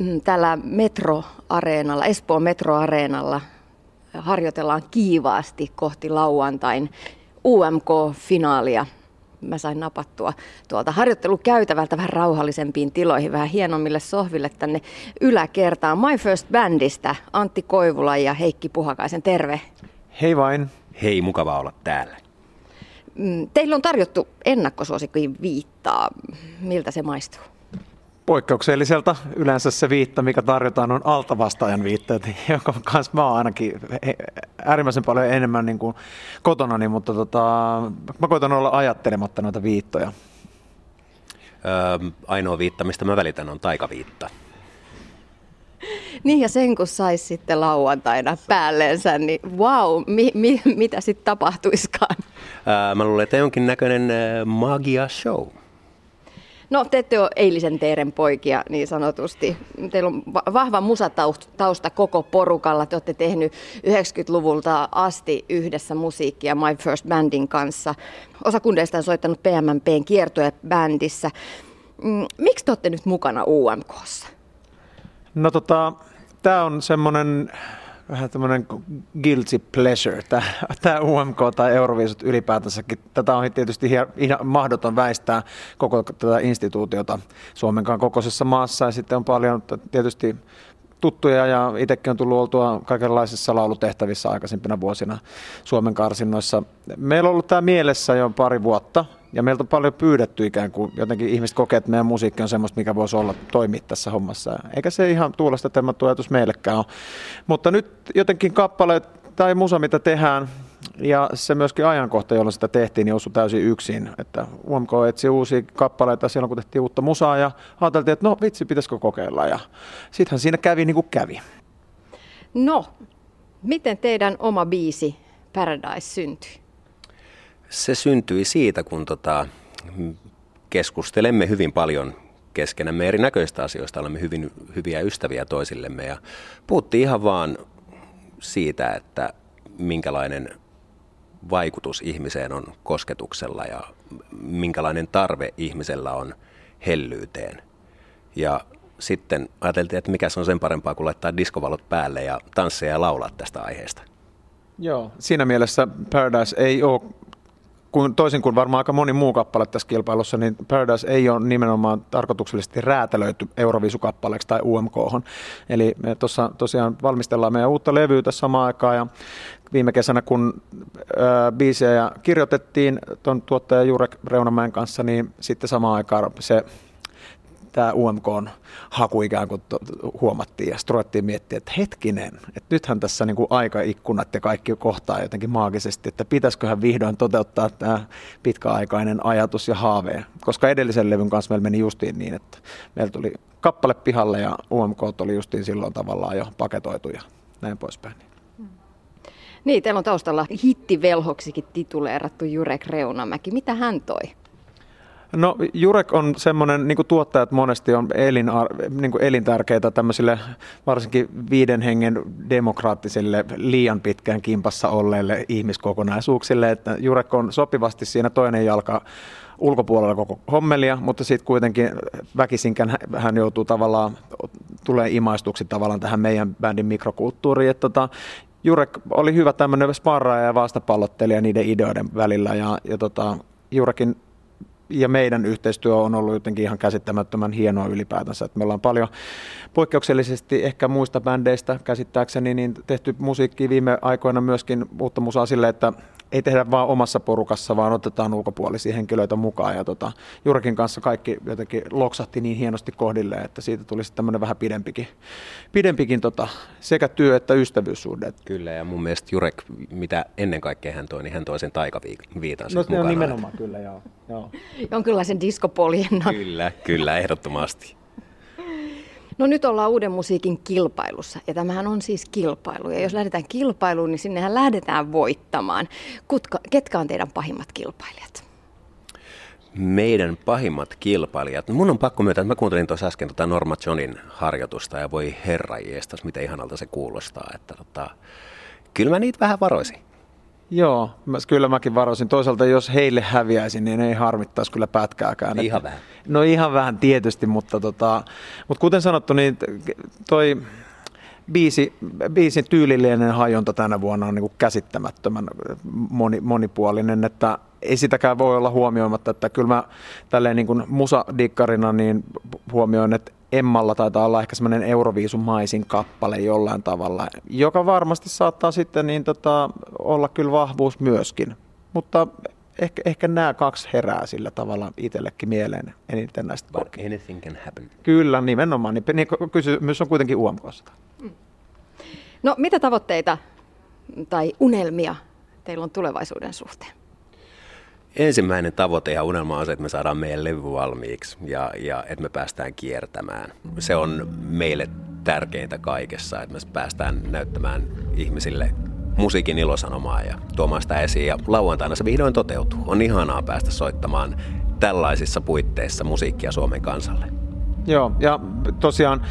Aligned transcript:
mm, 0.00 0.20
tällä 0.20 0.58
metroareenalla, 0.64 2.04
Espoon 2.04 2.42
metroareenalla 2.42 3.40
harjoitellaan 4.18 4.82
kiivaasti 4.90 5.72
kohti 5.74 6.08
lauantain 6.08 6.90
UMK-finaalia. 7.44 8.86
Mä 9.40 9.58
sain 9.58 9.80
napattua 9.80 10.32
tuolta 10.68 10.92
harjoittelukäytävältä 10.92 11.96
vähän 11.96 12.10
rauhallisempiin 12.10 12.92
tiloihin, 12.92 13.32
vähän 13.32 13.48
hienommille 13.48 14.00
sohville 14.00 14.50
tänne 14.58 14.80
yläkertaan. 15.20 15.98
My 15.98 16.18
First 16.18 16.46
Bandista 16.52 17.14
Antti 17.32 17.62
Koivula 17.62 18.16
ja 18.16 18.34
Heikki 18.34 18.68
Puhakaisen, 18.68 19.22
terve. 19.22 19.60
Hei 20.22 20.36
vain. 20.36 20.70
Hei, 21.02 21.22
mukava 21.22 21.58
olla 21.58 21.72
täällä. 21.84 22.16
Mm, 23.14 23.48
teillä 23.54 23.74
on 23.74 23.82
tarjottu 23.82 24.28
ennakkosuosikkiin 24.44 25.36
viittaa. 25.42 26.08
Miltä 26.60 26.90
se 26.90 27.02
maistuu? 27.02 27.42
Poikkeukselliselta 28.26 29.16
yleensä 29.36 29.70
se 29.70 29.88
viitta, 29.88 30.22
mikä 30.22 30.42
tarjotaan, 30.42 30.92
on 30.92 31.00
altavastaajan 31.04 31.84
viitta, 31.84 32.14
jonka 32.48 32.74
kanssa 32.84 33.12
mä 33.14 33.26
oon 33.26 33.36
ainakin 33.36 33.80
äärimmäisen 34.64 35.04
paljon 35.04 35.26
enemmän 35.26 35.66
niin 35.66 35.78
kuin 35.78 35.96
kotonani, 36.42 36.88
mutta 36.88 37.14
tota, 37.14 37.42
mä 38.18 38.28
koitan 38.28 38.52
olla 38.52 38.70
ajattelematta 38.72 39.42
noita 39.42 39.62
viittoja. 39.62 40.12
Öö, 41.64 42.10
ainoa 42.26 42.58
viitta, 42.58 42.84
mistä 42.84 43.04
mä 43.04 43.16
välitän, 43.16 43.48
on 43.48 43.60
taikaviitta. 43.60 44.30
Niin 46.24 46.40
ja 46.40 46.48
sen 46.48 46.76
kun 46.76 46.86
saisi 46.86 47.24
sitten 47.24 47.60
lauantaina 47.60 48.36
päälleensä, 48.48 49.18
niin 49.18 49.40
wow, 49.56 50.02
mi, 50.06 50.30
mi, 50.34 50.62
mitä 50.64 51.00
sitten 51.00 51.24
tapahtuiskaan? 51.24 52.16
Ää, 52.66 52.94
mä 52.94 53.04
luulen, 53.04 53.22
että 53.24 53.36
jonkin 53.36 53.66
näköinen 53.66 54.10
magia 54.48 55.08
show. 55.08 55.46
No 56.70 56.84
te 56.84 56.98
ette 56.98 57.20
ole 57.20 57.30
eilisen 57.36 57.78
teeren 57.78 58.12
poikia 58.12 58.64
niin 58.68 58.86
sanotusti. 58.86 59.56
Teillä 59.90 60.08
on 60.08 60.22
vahva 60.52 60.80
musatausta 60.80 61.90
koko 61.94 62.22
porukalla. 62.22 62.86
Te 62.86 62.96
olette 62.96 63.14
tehnyt 63.14 63.52
90-luvulta 63.76 64.88
asti 64.92 65.44
yhdessä 65.48 65.94
musiikkia 65.94 66.54
My 66.54 66.76
First 66.78 67.06
Bandin 67.08 67.48
kanssa. 67.48 67.94
Osa 68.44 68.60
kundeista 68.60 68.98
on 68.98 69.04
soittanut 69.04 69.42
PMMPn 69.42 70.04
kiertuebändissä. 70.04 71.30
Mm, 72.02 72.26
miksi 72.38 72.64
te 72.64 72.70
olette 72.70 72.90
nyt 72.90 73.06
mukana 73.06 73.44
UMKssa? 73.46 74.26
No 75.34 75.50
tota, 75.50 75.92
tämä 76.42 76.64
on 76.64 76.82
semmoinen 76.82 77.52
vähän 78.10 78.30
tämmöinen 78.30 78.66
guilty 79.22 79.58
pleasure, 79.58 80.22
tämä 80.82 81.00
UMK 81.00 81.38
tai 81.56 81.76
Euroviisut 81.76 82.22
ylipäätänsäkin. 82.22 82.98
Tätä 83.14 83.36
on 83.36 83.52
tietysti 83.52 83.90
ihan 84.16 84.46
mahdoton 84.46 84.96
väistää 84.96 85.42
koko 85.78 86.02
tätä 86.02 86.38
instituutiota 86.38 87.18
Suomenkaan 87.54 87.98
kokoisessa 87.98 88.44
maassa 88.44 88.84
ja 88.84 88.90
sitten 88.90 89.16
on 89.16 89.24
paljon 89.24 89.62
tietysti 89.90 90.36
tuttuja 91.00 91.46
ja 91.46 91.72
itsekin 91.78 92.10
on 92.10 92.16
tullut 92.16 92.38
oltua 92.38 92.80
kaikenlaisissa 92.84 93.54
laulutehtävissä 93.54 94.30
aikaisempina 94.30 94.80
vuosina 94.80 95.18
Suomen 95.64 95.94
karsinnoissa. 95.94 96.62
Meillä 96.96 97.28
on 97.28 97.32
ollut 97.32 97.46
tämä 97.46 97.60
mielessä 97.60 98.14
jo 98.14 98.30
pari 98.30 98.62
vuotta 98.62 99.04
ja 99.32 99.42
meiltä 99.42 99.62
on 99.62 99.68
paljon 99.68 99.92
pyydetty 99.92 100.46
ikään 100.46 100.70
kuin, 100.70 100.92
jotenkin 100.96 101.28
ihmiset 101.28 101.56
kokee, 101.56 101.76
että 101.76 101.90
meidän 101.90 102.06
musiikki 102.06 102.42
on 102.42 102.48
semmoista, 102.48 102.80
mikä 102.80 102.94
voisi 102.94 103.16
olla 103.16 103.34
toimia 103.52 103.80
tässä 103.88 104.10
hommassa. 104.10 104.58
Eikä 104.76 104.90
se 104.90 105.10
ihan 105.10 105.32
tuulesta 105.32 105.70
temmattu 105.70 106.06
ajatus 106.06 106.30
meillekään 106.30 106.76
ole. 106.76 106.86
Mutta 107.46 107.70
nyt 107.70 107.86
jotenkin 108.14 108.52
kappale 108.52 109.02
tai 109.36 109.54
musa, 109.54 109.78
mitä 109.78 109.98
tehdään, 109.98 110.48
ja 110.98 111.30
se 111.34 111.54
myöskin 111.54 111.86
ajankohta, 111.86 112.34
jolloin 112.34 112.52
sitä 112.52 112.68
tehtiin, 112.68 113.04
niin 113.04 113.14
osui 113.14 113.32
täysin 113.32 113.62
yksin. 113.62 114.10
Että 114.18 114.46
UMK 114.70 114.90
etsi 115.08 115.28
uusia 115.28 115.62
kappaleita 115.74 116.28
silloin, 116.28 116.48
kun 116.48 116.56
tehtiin 116.56 116.82
uutta 116.82 117.02
musaa 117.02 117.36
ja 117.36 117.50
ajateltiin, 117.80 118.12
että 118.12 118.28
no 118.28 118.36
vitsi, 118.40 118.64
pitäisikö 118.64 118.98
kokeilla. 118.98 119.46
Ja 119.46 119.58
sittenhän 120.10 120.40
siinä 120.40 120.58
kävi 120.58 120.84
niin 120.84 120.94
kuin 120.94 121.08
kävi. 121.10 121.40
No, 122.54 122.84
miten 123.62 123.98
teidän 123.98 124.36
oma 124.38 124.66
biisi 124.66 125.16
Paradise 125.52 126.00
syntyi? 126.00 126.65
Se 127.68 127.94
syntyi 127.94 128.44
siitä, 128.44 128.82
kun 128.82 129.04
tota, 129.04 129.46
keskustelemme 130.70 131.48
hyvin 131.48 131.72
paljon 131.72 132.14
keskenämme 132.54 133.08
erinäköistä 133.08 133.64
asioista, 133.64 134.00
olemme 134.00 134.20
hyvin 134.20 134.50
hyviä 134.76 135.00
ystäviä 135.00 135.44
toisillemme 135.44 136.04
ja 136.04 136.16
puhuttiin 136.66 137.02
ihan 137.02 137.22
vaan 137.22 137.58
siitä, 138.40 138.92
että 138.92 139.32
minkälainen 139.78 140.48
vaikutus 141.50 142.02
ihmiseen 142.04 142.52
on 142.52 142.64
kosketuksella 142.84 143.64
ja 143.64 143.80
minkälainen 144.40 145.08
tarve 145.12 145.54
ihmisellä 145.56 146.12
on 146.12 146.34
hellyyteen. 146.86 147.62
Ja 148.36 148.60
sitten 148.98 149.48
ajateltiin, 149.60 149.98
että 149.98 150.10
mikä 150.10 150.28
se 150.28 150.40
on 150.40 150.46
sen 150.46 150.60
parempaa 150.60 150.94
kuin 150.94 151.04
laittaa 151.04 151.36
diskovalot 151.36 151.88
päälle 151.88 152.24
ja 152.24 152.40
tansseja 152.54 152.92
ja 152.92 153.00
laulaa 153.00 153.30
tästä 153.36 153.60
aiheesta. 153.60 154.02
Joo, 154.78 155.12
siinä 155.18 155.44
mielessä 155.44 155.88
Paradise 156.12 156.56
ei 156.58 156.82
ole 156.82 157.00
kun, 157.96 158.14
toisin 158.14 158.42
kuin 158.42 158.54
varmaan 158.54 158.78
aika 158.78 158.92
moni 158.92 159.12
muu 159.12 159.32
kappale 159.32 159.66
tässä 159.66 159.88
kilpailussa, 159.88 160.36
niin 160.36 160.56
Paradise 160.68 161.06
ei 161.08 161.28
ole 161.28 161.46
nimenomaan 161.46 162.04
tarkoituksellisesti 162.10 162.80
räätälöity 162.80 163.48
Euroviisukappaleeksi 163.56 164.48
tai 164.48 164.60
UMK. 164.64 164.94
Eli 165.68 165.94
me 166.02 166.14
tuossa 166.14 166.50
tosiaan 166.58 166.96
valmistellaan 167.02 167.52
meidän 167.52 167.70
uutta 167.70 167.94
levyä 167.94 168.22
tässä 168.22 168.38
samaan 168.38 168.66
aikaan 168.66 168.96
ja 168.96 169.06
viime 169.72 169.92
kesänä, 169.92 170.22
kun 170.22 170.62
ää, 171.16 171.52
biisejä 171.52 172.10
kirjoitettiin 172.22 172.98
tuon 173.22 173.42
tuottaja 173.42 173.82
Jurek 173.82 174.16
Reunamäen 174.24 174.72
kanssa, 174.72 175.02
niin 175.02 175.34
sitten 175.40 175.68
samaan 175.68 175.94
aikaan 175.94 176.30
se 176.40 176.64
tämä 177.76 177.92
UMK 177.92 178.28
on 178.28 178.50
haku 178.90 179.22
ikään 179.22 179.48
kuin 179.48 179.62
huomattiin 180.20 180.70
ja 180.70 180.78
sitten 180.78 180.94
ruvettiin 180.94 181.24
miettiä, 181.24 181.56
että 181.58 181.72
hetkinen, 181.78 182.32
että 182.48 182.66
nythän 182.70 183.00
tässä 183.00 183.26
niin 183.26 183.36
kuin 183.36 183.46
aikaikkunat 183.50 184.34
ja 184.34 184.40
kaikki 184.40 184.76
kohtaa 184.78 185.22
jotenkin 185.22 185.50
maagisesti, 185.50 186.08
että 186.08 186.24
pitäisiköhän 186.24 186.80
vihdoin 186.80 187.16
toteuttaa 187.16 187.70
tämä 187.70 188.06
pitkäaikainen 188.42 189.26
ajatus 189.26 189.68
ja 189.68 189.74
haave, 189.74 190.24
koska 190.40 190.68
edellisen 190.68 191.10
levyn 191.10 191.30
kanssa 191.30 191.54
meillä 191.54 191.62
meni 191.62 191.78
justiin 191.78 192.18
niin, 192.18 192.34
että 192.34 192.58
meillä 192.94 193.10
tuli 193.10 193.32
kappale 193.60 193.94
pihalle 193.94 194.40
ja 194.40 194.58
UMK 194.70 195.02
oli 195.20 195.34
justiin 195.34 195.64
silloin 195.64 195.92
tavallaan 195.92 196.36
jo 196.36 196.46
paketoitu 196.58 197.08
ja 197.08 197.22
näin 197.60 197.78
poispäin. 197.78 198.14
Niin, 199.64 199.82
teillä 199.82 199.98
on 199.98 200.04
taustalla 200.04 200.46
hittivelhoksikin 200.64 201.64
tituleerattu 201.72 202.44
Jurek 202.44 202.86
Reunamäki. 202.86 203.50
Mitä 203.50 203.74
hän 203.74 204.00
toi? 204.00 204.45
No 205.36 205.56
Jurek 205.74 206.12
on 206.12 206.34
semmoinen, 206.36 206.88
niin 206.88 206.96
kuin 206.96 207.06
tuottajat 207.06 207.52
monesti 207.52 207.94
on 207.94 208.08
elin, 208.14 208.50
niin 209.00 209.10
kuin 209.10 209.22
elintärkeitä 209.22 209.90
tämmöisille 209.90 210.38
varsinkin 210.86 211.28
viiden 211.50 211.82
hengen 211.82 212.22
demokraattisille 212.50 213.44
liian 213.56 214.00
pitkään 214.00 214.42
kimpassa 214.42 214.88
olleille 214.88 215.44
ihmiskokonaisuuksille, 215.48 216.70
että 216.70 216.96
Jurek 217.00 217.34
on 217.34 217.52
sopivasti 217.52 218.06
siinä 218.06 218.30
toinen 218.30 218.64
jalka 218.64 219.02
ulkopuolella 219.58 220.14
koko 220.14 220.38
hommelia, 220.52 220.98
mutta 221.00 221.24
sitten 221.24 221.46
kuitenkin 221.46 221.90
väkisinkään 222.36 222.96
hän 223.16 223.36
joutuu 223.36 223.64
tavallaan, 223.64 224.18
tulee 224.84 225.10
imaistuksi 225.10 225.64
tavallaan 225.64 226.00
tähän 226.00 226.20
meidän 226.20 226.56
bändin 226.60 226.86
mikrokulttuuriin. 226.86 227.70
Että 227.70 227.80
tota, 227.80 228.08
Jurek 228.64 228.98
oli 229.10 229.34
hyvä 229.34 229.52
tämmöinen 229.52 229.94
sparraaja 229.94 230.44
ja 230.44 230.54
vastapallottelija 230.54 231.40
niiden 231.40 231.68
ideoiden 231.68 232.14
välillä 232.14 232.54
ja, 232.54 232.78
ja 232.84 232.98
tota, 232.98 233.36
Jurekin 233.70 234.16
ja 234.88 235.08
meidän 235.08 235.46
yhteistyö 235.46 235.96
on 235.96 236.14
ollut 236.14 236.34
jotenkin 236.34 236.62
ihan 236.62 236.78
käsittämättömän 236.78 237.52
hienoa 237.52 237.86
ylipäätänsä. 237.86 238.44
Että 238.44 238.58
me 238.58 238.64
ollaan 238.64 238.80
paljon 238.80 239.08
poikkeuksellisesti 239.74 240.64
ehkä 240.64 240.88
muista 240.88 241.20
bändeistä 241.20 241.80
käsittääkseni 241.84 242.54
niin 242.54 242.74
tehty 242.86 243.14
musiikkia 243.18 243.68
viime 243.68 243.98
aikoina 244.02 244.40
myöskin 244.40 244.84
uutta 245.00 245.20
musaa 245.20 245.46
sille, 245.46 245.68
että 245.68 245.92
ei 246.32 246.42
tehdä 246.42 246.70
vaan 246.70 246.88
omassa 246.88 247.20
porukassa, 247.20 247.76
vaan 247.76 247.92
otetaan 247.92 248.34
ulkopuolisia 248.34 248.94
henkilöitä 248.94 249.36
mukaan. 249.36 249.76
Ja 249.76 249.84
tota, 249.84 250.12
Jurkin 250.44 250.76
kanssa 250.76 251.00
kaikki 251.00 251.36
jotenkin 251.46 251.82
loksahti 251.92 252.40
niin 252.40 252.56
hienosti 252.56 252.92
kohdille, 252.92 253.36
että 253.36 253.60
siitä 253.60 253.84
tuli 253.84 254.04
sitten 254.04 254.16
tämmöinen 254.16 254.40
vähän 254.40 254.56
pidempikin, 254.56 255.08
pidempikin 255.72 256.20
tota, 256.20 256.48
sekä 256.80 257.08
työ- 257.08 257.36
että 257.36 257.54
ystävyyssuhde. 257.54 258.32
Kyllä, 258.44 258.70
ja 258.70 258.84
mun 258.84 259.02
mielestä 259.02 259.28
Jurek, 259.32 259.62
mitä 259.90 260.24
ennen 260.38 260.60
kaikkea 260.60 260.92
hän 260.92 261.06
toi, 261.08 261.22
niin 261.22 261.32
hän 261.32 261.44
toi 261.44 261.58
sen 261.58 261.72
taikaviitan 261.72 262.70
No 262.74 262.84
mukana. 262.88 263.08
nimenomaan, 263.08 263.52
kyllä, 263.56 263.78
joo. 263.78 264.02
joo. 264.28 264.50
Jonkinlaisen 264.90 265.40
diskopoljennan. 265.40 266.34
Kyllä, 266.44 266.72
kyllä, 266.84 267.18
ehdottomasti. 267.18 267.96
No 269.38 269.46
nyt 269.46 269.64
ollaan 269.64 269.90
uuden 269.90 270.12
musiikin 270.12 270.58
kilpailussa 270.58 271.40
ja 271.46 271.54
tämähän 271.54 271.86
on 271.86 272.02
siis 272.02 272.24
kilpailu. 272.32 272.90
Ja 272.90 273.00
jos 273.00 273.12
lähdetään 273.12 273.44
kilpailuun, 273.48 274.10
niin 274.10 274.18
sinnehän 274.18 274.54
lähdetään 274.54 275.12
voittamaan. 275.12 275.88
Kutka, 276.28 276.58
ketkä 276.70 276.98
on 276.98 277.06
teidän 277.06 277.30
pahimmat 277.34 277.72
kilpailijat? 277.72 278.44
Meidän 279.74 280.36
pahimmat 280.44 280.96
kilpailijat. 281.00 281.68
Mun 281.68 281.90
on 281.90 281.98
pakko 281.98 282.22
myöntää, 282.22 282.42
että 282.42 282.48
mä 282.48 282.54
kuuntelin 282.54 282.86
tuossa 282.86 283.06
äsken 283.06 283.28
tota 283.28 283.46
Norma 283.46 283.76
Johnin 283.86 284.14
harjoitusta 284.28 284.98
ja 284.98 285.10
voi 285.10 285.34
herra 285.46 285.78
jeestas, 285.78 286.24
miten 286.24 286.42
ihanalta 286.44 286.76
se 286.76 286.86
kuulostaa. 286.86 287.50
Että 287.54 287.74
tota, 287.74 288.10
kyllä 288.94 289.10
mä 289.10 289.18
niitä 289.18 289.40
vähän 289.40 289.60
varoisin. 289.60 289.98
Joo, 290.70 291.10
mä, 291.26 291.38
kyllä 291.48 291.68
mäkin 291.68 291.94
varoisin. 291.94 292.28
Toisaalta 292.28 292.66
jos 292.66 292.94
heille 292.94 293.20
häviäisi, 293.20 293.80
niin 293.80 294.00
ei 294.00 294.14
harmittaisi 294.14 294.72
kyllä 294.72 294.86
pätkääkään. 294.86 295.58
Ihan 295.60 295.82
vähän. 295.82 295.98
No 296.28 296.42
ihan 296.42 296.72
vähän 296.72 296.98
tietysti, 296.98 297.46
mutta, 297.46 297.80
tota, 297.80 298.22
mutta 298.68 298.80
kuten 298.80 299.02
sanottu, 299.02 299.32
niin 299.32 299.58
toi 300.28 300.62
biisi, 301.52 301.92
biisin 302.32 302.64
tyylillinen 302.70 303.34
hajonta 303.34 303.72
tänä 303.72 304.00
vuonna 304.00 304.26
on 304.26 304.34
niin 304.34 304.42
kuin 304.42 304.52
käsittämättömän 304.58 305.46
moni, 306.10 306.40
monipuolinen, 306.40 307.24
että 307.24 307.58
ei 307.82 307.96
sitäkään 307.96 308.38
voi 308.38 308.56
olla 308.56 308.70
huomioimatta, 308.70 309.30
että 309.30 309.50
kyllä 309.50 309.68
mä 309.68 309.84
tälleen 310.28 310.56
niin 310.56 310.66
kuin 310.66 310.84
musadikkarina 310.86 311.92
niin 311.92 312.24
huomioin, 312.72 313.12
että 313.12 313.32
Emmalla 313.52 313.94
taitaa 313.94 314.24
olla 314.24 314.40
ehkä 314.40 314.56
semmoinen 314.56 314.82
Euroviisumaisin 314.82 315.86
kappale 315.86 316.36
jollain 316.36 316.82
tavalla, 316.82 317.26
joka 317.50 317.86
varmasti 317.86 318.28
saattaa 318.28 318.72
sitten 318.72 319.06
niin 319.06 319.24
tota, 319.24 319.70
olla 319.98 320.28
kyllä 320.28 320.52
vahvuus 320.52 321.00
myöskin. 321.00 321.56
Mutta 321.92 322.26
ehkä, 322.78 323.02
ehkä 323.04 323.28
nämä 323.28 323.54
kaksi 323.54 323.88
herää 323.92 324.26
sillä 324.26 324.50
tavalla 324.50 324.92
itsellekin 324.96 325.48
mieleen 325.48 325.94
eniten 326.08 326.46
näistä. 326.46 326.72
But 326.72 326.88
anything 327.06 327.40
can 327.40 327.58
happen. 327.64 327.90
Kyllä, 328.02 328.40
nimenomaan. 328.40 328.94
Niin, 328.94 329.04
niin 329.12 329.28
kysymys 329.52 330.00
on 330.00 330.08
kuitenkin 330.08 330.36
UMKssa. 330.36 330.84
Mm. 331.22 331.30
No 332.42 332.54
mitä 332.58 332.80
tavoitteita 332.80 333.38
tai 334.28 334.52
unelmia 334.60 335.14
teillä 335.64 335.84
on 335.84 335.90
tulevaisuuden 335.90 336.52
suhteen? 336.52 336.92
Ensimmäinen 338.16 338.72
tavoite 338.72 339.12
ja 339.12 339.22
unelma 339.22 339.58
on 339.58 339.66
se, 339.66 339.72
että 339.72 339.82
me 339.82 339.88
saadaan 339.88 340.16
meidän 340.16 340.44
levy 340.44 340.62
valmiiksi 340.62 341.38
ja, 341.44 341.70
ja 341.78 342.04
että 342.08 342.22
me 342.22 342.28
päästään 342.28 342.74
kiertämään. 342.74 343.52
Se 343.78 343.96
on 343.96 344.28
meille 344.48 344.88
tärkeintä 345.24 345.78
kaikessa, 345.78 346.42
että 346.42 346.54
me 346.54 346.60
päästään 346.72 347.20
näyttämään 347.30 347.82
ihmisille 348.14 348.74
musiikin 349.16 349.58
ilosanomaa 349.58 350.22
ja 350.22 350.38
tuomaan 350.56 350.82
sitä 350.82 351.00
esiin. 351.00 351.26
Ja 351.26 351.38
lauantaina 351.46 351.96
se 351.96 352.04
vihdoin 352.04 352.32
toteutuu. 352.32 352.84
On 352.86 353.02
ihanaa 353.02 353.42
päästä 353.42 353.70
soittamaan 353.70 354.36
tällaisissa 354.80 355.40
puitteissa 355.40 356.04
musiikkia 356.04 356.52
Suomen 356.52 356.82
kansalle. 356.82 357.26
Joo, 357.86 358.12
ja 358.20 358.40
tosiaan 358.80 359.26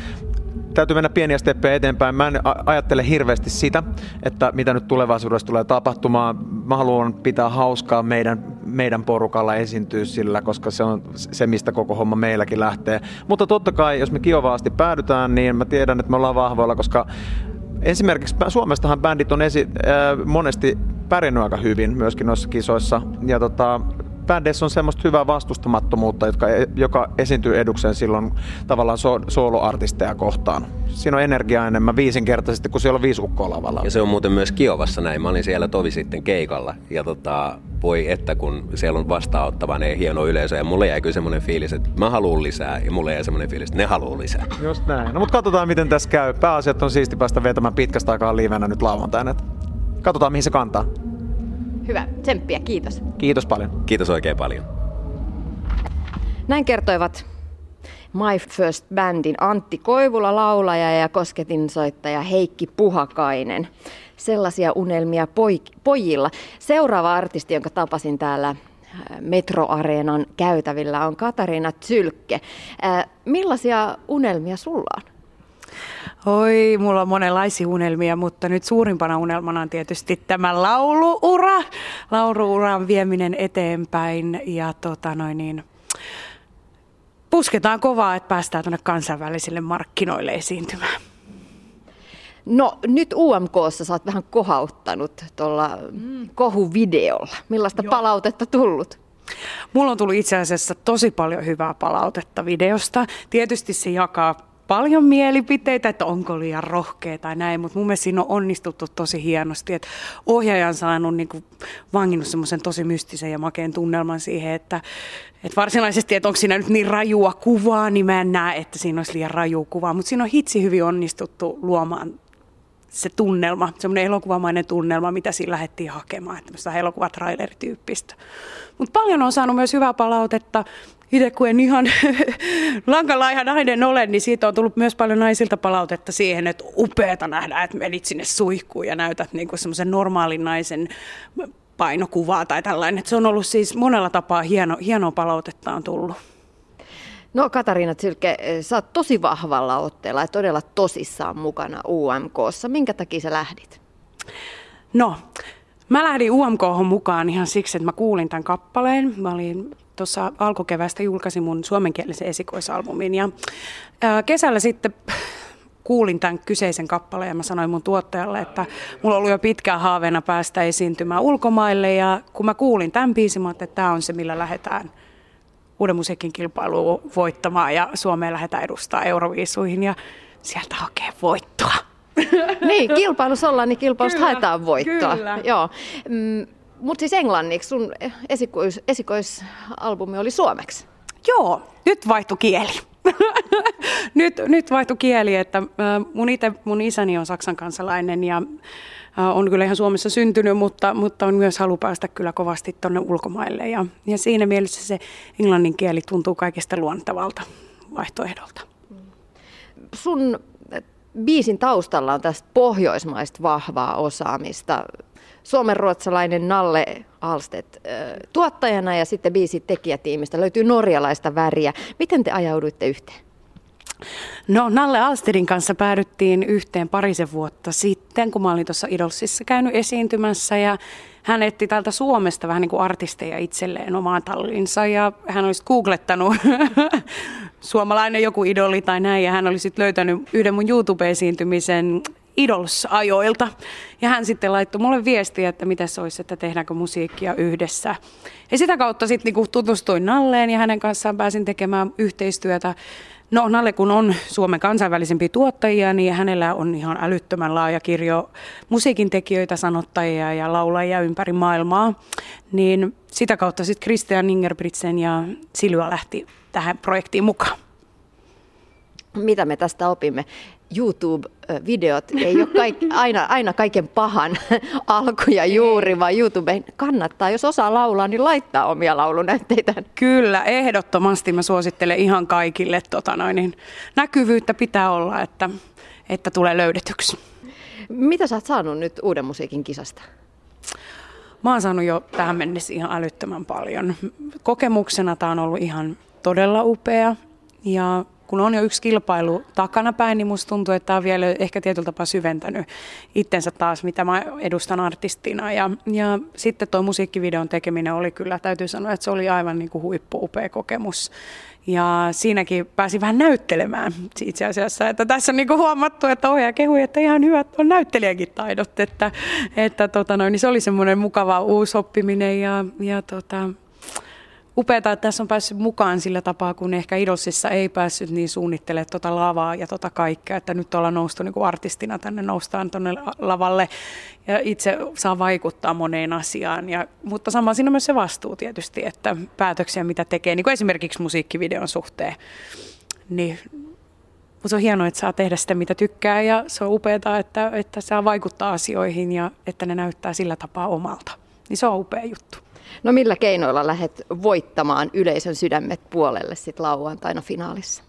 täytyy 0.75 0.93
mennä 0.93 1.09
pieniä 1.09 1.37
steppejä 1.37 1.75
eteenpäin. 1.75 2.15
Mä 2.15 2.27
en 2.27 2.39
ajattele 2.65 3.07
hirveästi 3.07 3.49
sitä, 3.49 3.83
että 4.23 4.51
mitä 4.53 4.73
nyt 4.73 4.87
tulevaisuudessa 4.87 5.47
tulee 5.47 5.63
tapahtumaan. 5.63 6.37
Mä 6.65 6.77
haluan 6.77 7.13
pitää 7.13 7.49
hauskaa 7.49 8.03
meidän, 8.03 8.57
meidän 8.65 9.03
porukalla 9.03 9.55
esiintyä 9.55 10.05
sillä, 10.05 10.41
koska 10.41 10.71
se 10.71 10.83
on 10.83 11.01
se, 11.15 11.47
mistä 11.47 11.71
koko 11.71 11.95
homma 11.95 12.15
meilläkin 12.15 12.59
lähtee. 12.59 13.01
Mutta 13.27 13.47
totta 13.47 13.71
kai, 13.71 13.99
jos 13.99 14.11
me 14.11 14.19
kiovaasti 14.19 14.69
päädytään, 14.69 15.35
niin 15.35 15.55
mä 15.55 15.65
tiedän, 15.65 15.99
että 15.99 16.09
me 16.09 16.15
ollaan 16.15 16.35
vahvoilla, 16.35 16.75
koska 16.75 17.05
Esimerkiksi 17.81 18.35
Suomestahan 18.47 19.01
bändit 19.01 19.31
on 19.31 19.41
esi- 19.41 19.67
äh, 19.87 20.25
monesti 20.25 20.77
pärjännyt 21.09 21.43
aika 21.43 21.57
hyvin 21.57 21.97
myöskin 21.97 22.27
noissa 22.27 22.49
kisoissa. 22.49 23.01
Ja 23.27 23.39
tota, 23.39 23.81
bändeissä 24.27 24.65
on 24.65 24.69
semmoista 24.69 25.01
hyvää 25.03 25.27
vastustamattomuutta, 25.27 26.25
jotka, 26.25 26.49
e, 26.49 26.67
joka 26.75 27.09
esiintyy 27.17 27.59
edukseen 27.59 27.95
silloin 27.95 28.31
tavallaan 28.67 28.97
so, 28.97 29.19
soloartisteja 29.27 30.15
kohtaan. 30.15 30.65
Siinä 30.87 31.17
on 31.17 31.23
energiaa 31.23 31.67
enemmän 31.67 31.95
viisinkertaisesti, 31.95 32.69
kun 32.69 32.81
siellä 32.81 32.95
on 32.95 33.01
viisi 33.01 33.21
ukkoa 33.21 33.49
lavalla. 33.49 33.81
Ja 33.83 33.91
se 33.91 34.01
on 34.01 34.07
muuten 34.07 34.31
myös 34.31 34.51
Kiovassa 34.51 35.01
näin. 35.01 35.21
Mä 35.21 35.29
olin 35.29 35.43
siellä 35.43 35.67
tovi 35.67 35.91
sitten 35.91 36.23
keikalla. 36.23 36.75
Ja 36.89 37.03
tota, 37.03 37.59
voi 37.81 38.11
että 38.11 38.35
kun 38.35 38.69
siellä 38.75 38.99
on 38.99 39.09
vastaanottava 39.09 39.79
ne 39.79 39.97
hieno 39.97 40.27
yleisö. 40.27 40.55
Ja 40.55 40.63
mulle 40.63 40.87
jäi 40.87 41.01
kyllä 41.01 41.13
semmoinen 41.13 41.41
fiilis, 41.41 41.73
että 41.73 41.89
mä 41.97 42.09
haluan 42.09 42.43
lisää. 42.43 42.79
Ja 42.79 42.91
mulle 42.91 43.13
jäi 43.13 43.23
semmoinen 43.23 43.49
fiilis, 43.49 43.69
että 43.69 43.77
ne 43.77 43.85
haluaa 43.85 44.17
lisää. 44.17 44.45
Just 44.63 44.87
näin. 44.87 45.13
No 45.13 45.19
mutta 45.19 45.31
katsotaan 45.31 45.67
miten 45.67 45.89
tässä 45.89 46.09
käy. 46.09 46.33
Pääasiat 46.33 46.83
on 46.83 46.91
siisti 46.91 47.15
päästä 47.15 47.43
vetämään 47.43 47.73
pitkästä 47.73 48.11
aikaa 48.11 48.35
livenä 48.35 48.67
nyt 48.67 48.81
lauantaina. 48.81 49.35
Katsotaan 50.01 50.31
mihin 50.31 50.43
se 50.43 50.49
kantaa. 50.49 50.85
Hyvä, 51.87 52.07
tsemppiä, 52.21 52.59
kiitos. 52.59 53.01
Kiitos 53.17 53.45
paljon. 53.45 53.83
Kiitos 53.85 54.09
oikein 54.09 54.37
paljon. 54.37 54.65
Näin 56.47 56.65
kertoivat 56.65 57.25
My 58.13 58.39
First 58.49 58.85
Bandin 58.95 59.35
Antti 59.41 59.77
Koivula 59.77 60.35
laulaja 60.35 60.91
ja 60.91 61.09
kosketinsoittaja 61.09 62.21
Heikki 62.21 62.67
Puhakainen. 62.67 63.67
Sellaisia 64.17 64.71
unelmia 64.75 65.25
poik- 65.25 65.79
pojilla. 65.83 66.29
Seuraava 66.59 67.15
artisti, 67.15 67.53
jonka 67.53 67.69
tapasin 67.69 68.17
täällä 68.17 68.49
äh, 68.49 68.55
Metroareenan 69.21 70.25
käytävillä 70.37 71.07
on 71.07 71.15
Katariina 71.15 71.71
Tsylkke. 71.71 72.41
Äh, 72.85 73.05
millaisia 73.25 73.97
unelmia 74.07 74.57
sulla 74.57 74.97
on? 74.97 75.14
Oi, 76.25 76.77
mulla 76.79 77.01
on 77.01 77.07
monenlaisia 77.07 77.67
unelmia, 77.67 78.15
mutta 78.15 78.49
nyt 78.49 78.63
suurimpana 78.63 79.17
unelmana 79.17 79.61
on 79.61 79.69
tietysti 79.69 80.21
tämä 80.27 80.61
lauluura. 80.61 81.63
Lauluuran 82.11 82.87
vieminen 82.87 83.35
eteenpäin 83.37 84.41
ja 84.45 84.73
tota 84.73 85.15
noin 85.15 85.37
niin, 85.37 85.63
pusketaan 87.29 87.79
kovaa, 87.79 88.15
että 88.15 88.27
päästään 88.27 88.63
tuonne 88.63 88.79
kansainvälisille 88.83 89.61
markkinoille 89.61 90.31
esiintymään. 90.31 91.01
No 92.45 92.79
nyt 92.87 93.13
UMKssa 93.13 93.85
sä 93.85 93.93
oot 93.93 94.05
vähän 94.05 94.23
kohauttanut 94.29 95.25
tuolla 95.35 95.77
mm. 95.91 96.29
kohuvideolla. 96.35 97.35
Millaista 97.49 97.83
Joo. 97.83 97.91
palautetta 97.91 98.45
tullut? 98.45 98.99
Mulla 99.73 99.91
on 99.91 99.97
tullut 99.97 100.15
itse 100.15 100.37
asiassa 100.37 100.75
tosi 100.75 101.11
paljon 101.11 101.45
hyvää 101.45 101.73
palautetta 101.73 102.45
videosta. 102.45 103.05
Tietysti 103.29 103.73
se 103.73 103.89
jakaa 103.89 104.44
paljon 104.67 105.03
mielipiteitä, 105.03 105.89
että 105.89 106.05
onko 106.05 106.39
liian 106.39 106.63
rohkea 106.63 107.17
tai 107.17 107.35
näin, 107.35 107.61
mutta 107.61 107.79
mun 107.79 107.87
mielestä 107.87 108.03
siinä 108.03 108.21
on 108.21 108.27
onnistuttu 108.29 108.85
tosi 108.95 109.23
hienosti, 109.23 109.73
että 109.73 109.87
ohjaaja 110.25 110.67
on 110.67 110.73
saanut 110.73 111.15
niin 111.15 111.27
kuin, 111.27 111.43
vanginnut 111.93 112.27
semmoisen 112.27 112.61
tosi 112.61 112.83
mystisen 112.83 113.31
ja 113.31 113.39
makeen 113.39 113.73
tunnelman 113.73 114.19
siihen, 114.19 114.51
että, 114.51 114.81
että 115.43 115.55
varsinaisesti, 115.55 116.15
että 116.15 116.29
onko 116.29 116.35
siinä 116.35 116.57
nyt 116.57 116.69
niin 116.69 116.87
rajua 116.87 117.33
kuvaa, 117.33 117.89
niin 117.89 118.05
mä 118.05 118.21
en 118.21 118.31
näe, 118.31 118.57
että 118.57 118.79
siinä 118.79 118.99
olisi 118.99 119.13
liian 119.13 119.31
raju 119.31 119.67
kuvaa, 119.69 119.93
mutta 119.93 120.09
siinä 120.09 120.23
on 120.23 120.29
hitsi 120.29 120.63
hyvin 120.63 120.83
onnistuttu 120.83 121.59
luomaan 121.61 122.13
se 122.95 123.09
tunnelma, 123.15 123.73
semmoinen 123.79 124.05
elokuvamainen 124.05 124.65
tunnelma, 124.65 125.11
mitä 125.11 125.31
siinä 125.31 125.51
lähdettiin 125.51 125.89
hakemaan, 125.89 126.37
että 126.37 126.47
tämmöistä 126.47 126.79
elokuvatrailerityyppistä. 126.79 128.15
Mutta 128.77 128.99
paljon 128.99 129.21
on 129.21 129.31
saanut 129.31 129.55
myös 129.55 129.73
hyvää 129.73 129.93
palautetta 129.93 130.65
itse 131.11 131.31
kun 131.31 131.49
en 131.49 131.59
ihan 131.59 131.85
lankalaiha 132.87 133.43
nainen 133.43 133.83
ole, 133.83 134.05
niin 134.05 134.21
siitä 134.21 134.47
on 134.47 134.53
tullut 134.55 134.77
myös 134.77 134.95
paljon 134.95 135.19
naisilta 135.19 135.57
palautetta 135.57 136.11
siihen, 136.11 136.47
että 136.47 136.63
upeata 136.77 137.27
nähdä, 137.27 137.63
että 137.63 137.77
menit 137.77 138.05
sinne 138.05 138.25
suihkuun 138.25 138.87
ja 138.87 138.95
näytät 138.95 139.33
niin 139.33 139.47
kuin 139.47 139.59
semmoisen 139.59 139.91
normaalin 139.91 140.43
naisen 140.43 140.87
painokuvaa 141.77 142.45
tai 142.45 142.61
tällainen. 142.61 142.99
Että 142.99 143.09
se 143.09 143.15
on 143.15 143.25
ollut 143.25 143.45
siis 143.45 143.75
monella 143.75 144.09
tapaa 144.09 144.41
hieno, 144.41 144.77
hienoa 144.81 145.11
palautetta 145.11 145.73
on 145.73 145.83
tullut. 145.83 146.15
No 147.33 147.49
Katariina 147.49 147.95
Tsylke, 147.95 148.37
sä 148.61 148.75
oot 148.75 148.93
tosi 148.93 149.21
vahvalla 149.21 149.77
otteella 149.77 150.21
ja 150.21 150.27
todella 150.27 150.61
tosissaan 150.61 151.37
mukana 151.37 151.81
UMKssa. 151.87 152.69
Minkä 152.69 152.93
takia 152.93 153.19
sä 153.19 153.31
lähdit? 153.31 153.81
No, 154.93 155.15
mä 155.89 156.03
lähdin 156.03 156.31
UMK 156.31 156.61
mukaan 156.85 157.29
ihan 157.29 157.47
siksi, 157.47 157.77
että 157.77 157.85
mä 157.85 157.91
kuulin 157.91 158.29
tämän 158.29 158.43
kappaleen. 158.43 159.13
Mä 159.17 159.31
olin 159.31 159.75
tuossa 159.95 160.31
alkukevästä 160.37 161.03
julkaisin 161.03 161.43
mun 161.43 161.63
suomenkielisen 161.63 162.27
esikoisalbumin 162.27 163.15
ja 163.15 163.29
ää, 164.01 164.23
kesällä 164.23 164.59
sitten 164.59 164.93
kuulin 165.83 166.19
tämän 166.19 166.39
kyseisen 166.39 166.87
kappaleen 166.87 167.29
ja 167.29 167.35
mä 167.35 167.43
sanoin 167.43 167.69
mun 167.69 167.83
tuottajalle, 167.83 168.39
että 168.39 168.65
mulla 169.01 169.15
on 169.15 169.17
ollut 169.17 169.31
jo 169.31 169.39
pitkään 169.39 169.79
haaveena 169.79 170.21
päästä 170.21 170.63
esiintymään 170.63 171.21
ulkomaille 171.21 171.93
ja 171.93 172.21
kun 172.33 172.45
mä 172.45 172.53
kuulin 172.53 172.91
tämän 172.91 173.13
biisin, 173.13 173.41
mä 173.41 173.51
että 173.51 173.67
tämä 173.67 173.91
on 173.91 174.01
se, 174.01 174.13
millä 174.13 174.37
lähdetään 174.37 174.91
uuden 175.79 175.95
musiikin 175.95 176.33
kilpailuun 176.33 177.11
voittamaan 177.15 177.75
ja 177.75 177.89
Suomeen 177.93 178.33
lähdetään 178.33 178.63
edustaa 178.63 179.03
Euroviisuihin 179.03 179.83
ja 179.83 179.95
sieltä 180.41 180.75
hakee 180.75 181.09
voittoa. 181.21 181.73
Niin, 182.67 182.93
kilpailussa 182.95 183.49
ollaan, 183.49 183.69
niin 183.69 183.79
kilpailusta 183.79 184.17
kyllä, 184.17 184.31
haetaan 184.31 184.65
voittoa. 184.65 185.17
Kyllä. 185.17 185.39
Joo. 185.43 185.69
Mm, 186.09 186.47
mutta 186.85 186.99
siis 186.99 187.13
englanniksi 187.13 187.69
sun 187.69 187.91
esikois, 188.29 188.79
esikoisalbumi 188.87 190.17
oli 190.17 190.31
suomeksi. 190.31 190.85
Joo, 191.27 191.61
nyt 191.85 192.07
vaihtui 192.07 192.37
kieli. 192.37 192.71
nyt, 194.13 194.41
nyt 194.47 194.71
vaihtui 194.71 194.97
kieli, 194.97 195.35
että 195.35 195.63
mun, 196.13 196.29
ite, 196.29 196.51
mun 196.65 196.81
isäni 196.81 197.17
on 197.17 197.25
Saksan 197.25 197.55
kansalainen 197.55 198.23
ja 198.23 198.41
on 199.33 199.49
kyllä 199.49 199.63
ihan 199.65 199.75
Suomessa 199.75 200.09
syntynyt, 200.09 200.57
mutta, 200.57 200.93
mutta 200.93 201.25
on 201.25 201.35
myös 201.35 201.57
halu 201.57 201.77
päästä 201.77 202.07
kyllä 202.07 202.33
kovasti 202.33 202.75
tuonne 202.81 202.99
ulkomaille. 202.99 203.69
Ja, 203.69 203.85
ja 204.07 204.17
siinä 204.17 204.45
mielessä 204.45 204.87
se 204.87 204.99
englannin 205.39 205.77
kieli 205.77 206.01
tuntuu 206.09 206.35
kaikista 206.35 206.77
luontavalta 206.77 207.41
vaihtoehdolta. 207.95 208.61
Sun 209.93 210.39
biisin 211.23 211.57
taustalla 211.57 212.13
on 212.13 212.21
tästä 212.21 212.47
pohjoismaista 212.53 213.43
vahvaa 213.43 213.95
osaamista 213.95 214.83
suomenruotsalainen 215.45 216.47
Nalle 216.47 217.05
Alstedt 217.21 217.77
tuottajana 218.33 218.97
ja 218.97 219.05
sitten 219.05 219.33
biisit 219.33 219.67
tekijätiimistä 219.67 220.41
löytyy 220.41 220.63
norjalaista 220.63 221.35
väriä. 221.35 221.73
Miten 221.99 222.23
te 222.23 222.31
ajauduitte 222.31 222.87
yhteen? 222.87 223.19
No 224.47 224.69
Nalle 224.69 224.99
Alsterin 224.99 225.45
kanssa 225.45 225.75
päädyttiin 225.75 226.43
yhteen 226.43 226.89
parisen 226.89 227.31
vuotta 227.31 227.71
sitten, 227.71 228.31
kun 228.31 228.41
mä 228.41 228.51
olin 228.51 228.65
tuossa 228.65 228.87
Idolsissa 228.89 229.43
käynyt 229.43 229.75
esiintymässä 229.75 230.57
ja 230.57 230.77
hän 231.23 231.43
etti 231.43 231.67
täältä 231.67 231.91
Suomesta 231.91 232.47
vähän 232.47 232.61
niin 232.61 232.69
kuin 232.69 232.81
artisteja 232.81 233.37
itselleen 233.37 233.95
omaan 233.95 234.23
talliinsa 234.23 234.85
ja 234.85 235.11
hän 235.27 235.45
olisi 235.45 235.63
googlettanut 235.63 236.35
suomalainen 237.61 238.23
joku 238.23 238.43
idoli 238.43 238.81
tai 238.81 238.99
näin 238.99 239.23
ja 239.23 239.31
hän 239.31 239.47
oli 239.47 239.59
sitten 239.59 239.83
löytänyt 239.83 240.29
yhden 240.33 240.53
mun 240.53 240.69
YouTube-esiintymisen 240.69 242.01
Idols-ajoilta. 242.37 243.47
Ja 244.01 244.09
hän 244.09 244.25
sitten 244.25 244.51
laittoi 244.51 244.81
mulle 244.81 245.05
viestiä, 245.05 245.49
että 245.49 245.65
mitä 245.65 245.87
se 245.87 246.01
olisi, 246.01 246.21
että 246.21 246.35
tehdäänkö 246.35 246.73
musiikkia 246.73 247.35
yhdessä. 247.35 247.95
Ja 248.51 248.57
sitä 248.57 248.77
kautta 248.77 249.07
sitten 249.07 249.25
niinku 249.25 249.47
tutustuin 249.47 250.05
Nalleen 250.05 250.49
ja 250.49 250.57
hänen 250.57 250.79
kanssaan 250.79 251.17
pääsin 251.17 251.45
tekemään 251.45 251.93
yhteistyötä. 251.97 252.75
No 253.31 253.47
Nalle 253.47 253.73
kun 253.73 253.91
on 253.91 254.15
Suomen 254.27 254.59
kansainvälisempiä 254.59 255.29
tuottajia, 255.29 255.93
niin 255.93 256.13
hänellä 256.13 256.53
on 256.53 256.75
ihan 256.75 256.97
älyttömän 257.01 257.55
laaja 257.55 257.79
kirjo 257.79 258.29
musiikin 258.69 259.09
tekijöitä, 259.09 259.55
sanottajia 259.55 260.33
ja 260.33 260.53
laulajia 260.53 261.01
ympäri 261.01 261.33
maailmaa. 261.33 261.93
Niin 262.51 262.95
sitä 263.11 263.37
kautta 263.37 263.63
sitten 263.63 263.83
Christian 263.83 264.29
Ingerbritsen 264.29 264.99
ja 264.99 265.23
Silvia 265.53 265.89
lähti 265.89 266.27
tähän 266.51 266.77
projektiin 266.77 267.23
mukaan. 267.23 267.57
Mitä 269.13 269.45
me 269.45 269.57
tästä 269.57 269.89
opimme? 269.89 270.25
YouTube-videot 270.77 272.11
ei 272.17 272.35
ole 272.35 272.45
kaik, 272.45 272.77
aina, 272.93 273.25
aina 273.25 273.53
kaiken 273.53 273.87
pahan 273.87 274.37
alkuja 274.87 275.45
juuri, 275.45 275.99
vaan 275.99 276.17
YouTube 276.17 276.63
kannattaa, 276.75 277.29
jos 277.29 277.45
osaa 277.45 277.73
laulaa, 277.73 278.07
niin 278.07 278.23
laittaa 278.23 278.65
omia 278.65 278.97
laulunäytteitä. 278.97 279.73
Kyllä, 279.95 280.43
ehdottomasti 280.43 281.31
mä 281.31 281.41
suosittelen 281.41 281.97
ihan 281.97 282.27
kaikille. 282.27 282.81
Tota 282.89 283.15
noin, 283.17 283.35
niin 283.35 283.57
näkyvyyttä 283.95 284.53
pitää 284.53 284.91
olla, 284.91 285.21
että, 285.21 285.49
että 286.09 286.31
tulee 286.31 286.57
löydetyksi. 286.57 287.19
Mitä 287.89 288.27
sä 288.27 288.35
oot 288.35 288.45
saanut 288.45 288.79
nyt 288.79 288.99
uuden 289.03 289.25
musiikin 289.25 289.63
kisasta? 289.63 290.01
Mä 291.43 291.51
oon 291.51 291.61
saanut 291.61 291.85
jo 291.85 292.03
tähän 292.17 292.35
mennessä 292.35 292.73
ihan 292.73 292.91
älyttömän 292.91 293.45
paljon. 293.45 293.95
Kokemuksena 294.43 295.15
tämä 295.15 295.31
on 295.31 295.39
ollut 295.39 295.61
ihan 295.61 295.97
todella 296.23 296.63
upea 296.63 297.15
ja 297.65 298.05
kun 298.27 298.39
on 298.39 298.53
jo 298.53 298.61
yksi 298.61 298.81
kilpailu 298.81 299.43
takana 299.55 299.93
päin, 299.93 300.17
niin 300.17 300.27
musta 300.27 300.49
tuntuu, 300.49 300.73
että 300.73 300.85
tämä 300.85 300.97
on 300.97 301.03
vielä 301.03 301.25
ehkä 301.39 301.61
tietyllä 301.61 301.85
tapaa 301.85 302.05
syventänyt 302.05 302.67
itsensä 303.15 303.51
taas, 303.51 303.83
mitä 303.83 304.05
mä 304.05 304.23
edustan 304.39 304.79
artistina. 304.79 305.51
Ja, 305.51 305.69
ja 305.85 306.19
sitten 306.35 306.67
tuo 306.67 306.81
musiikkivideon 306.81 307.49
tekeminen 307.49 307.93
oli 307.93 308.11
kyllä, 308.11 308.39
täytyy 308.39 308.67
sanoa, 308.67 308.91
että 308.91 309.03
se 309.03 309.11
oli 309.11 309.29
aivan 309.29 309.59
niin 309.59 309.69
kuin 309.69 309.81
huippu-upea 309.81 310.49
kokemus. 310.49 311.11
Ja 311.67 312.07
siinäkin 312.11 312.65
pääsi 312.65 313.01
vähän 313.01 313.17
näyttelemään 313.17 313.93
itse 314.21 314.45
asiassa, 314.45 314.89
että 314.89 315.05
tässä 315.05 315.31
on 315.31 315.35
niin 315.35 315.47
kuin 315.47 315.59
huomattu, 315.59 316.07
että 316.07 316.31
ohjaa 316.31 316.53
kehui, 316.53 316.81
että 316.81 316.99
ihan 316.99 317.23
hyvät 317.23 317.47
on 317.57 317.67
näyttelijänkin 317.67 318.31
taidot, 318.35 318.79
että, 318.79 319.11
että 319.57 319.87
tota 319.87 320.17
noin, 320.17 320.31
niin 320.31 320.39
se 320.39 320.47
oli 320.47 320.61
semmoinen 320.61 320.97
mukava 320.97 321.41
uusi 321.41 321.77
oppiminen 321.77 322.41
ja, 322.41 322.65
ja 322.79 323.01
tota, 323.01 323.49
upeaa, 324.57 324.77
että 324.77 324.95
tässä 324.95 325.23
on 325.23 325.27
päässyt 325.27 325.57
mukaan 325.57 326.01
sillä 326.01 326.21
tapaa, 326.21 326.53
kun 326.53 326.73
ehkä 326.73 326.95
Idolsissa 326.95 327.49
ei 327.49 327.69
päässyt 327.69 328.09
niin 328.09 328.29
suunnittelemaan 328.29 328.87
tota 328.91 329.15
lavaa 329.15 329.55
ja 329.55 329.67
tota 329.67 329.89
kaikkea, 329.89 330.37
että 330.37 330.53
nyt 330.53 330.75
ollaan 330.75 330.93
noustu 330.93 331.23
niin 331.23 331.33
kuin 331.33 331.45
artistina 331.45 331.99
tänne, 331.99 332.21
noustaan 332.21 332.71
tuonne 332.71 332.93
lavalle 333.19 333.69
ja 334.27 334.39
itse 334.43 334.77
saa 334.93 335.19
vaikuttaa 335.19 335.73
moneen 335.73 336.13
asiaan. 336.13 336.69
Ja, 336.69 336.87
mutta 337.03 337.31
sama 337.31 337.53
siinä 337.53 337.67
on 337.69 337.73
myös 337.73 337.85
se 337.85 337.95
vastuu 337.95 338.35
tietysti, 338.35 338.85
että 338.85 339.15
päätöksiä 339.37 339.83
mitä 339.83 340.05
tekee, 340.05 340.35
niin 340.35 340.43
kuin 340.43 340.53
esimerkiksi 340.53 341.01
musiikkivideon 341.01 341.67
suhteen, 341.67 342.15
niin 343.09 343.39
mutta 344.33 344.49
se 344.49 344.55
on 344.55 344.61
hienoa, 344.61 344.87
että 344.87 344.99
saa 344.99 345.13
tehdä 345.13 345.35
sitä, 345.35 345.55
mitä 345.55 345.75
tykkää 345.75 346.21
ja 346.21 346.43
se 346.47 346.63
on 346.63 346.71
upeaa, 346.71 347.19
että, 347.19 347.51
että 347.53 347.81
saa 347.81 348.03
vaikuttaa 348.03 348.53
asioihin 348.53 349.11
ja 349.11 349.31
että 349.47 349.65
ne 349.65 349.75
näyttää 349.75 350.13
sillä 350.13 350.35
tapaa 350.35 350.67
omalta. 350.67 351.11
Niin 351.49 351.57
se 351.57 351.67
on 351.67 351.79
upea 351.79 352.03
juttu. 352.03 352.44
No 352.85 352.91
millä 352.91 353.15
keinoilla 353.15 353.67
lähdet 353.67 354.01
voittamaan 354.23 354.89
yleisön 354.93 355.35
sydämet 355.35 355.89
puolelle 355.89 356.35
sit 356.35 356.59
lauantaina 356.59 357.21
finaalissa? 357.21 357.83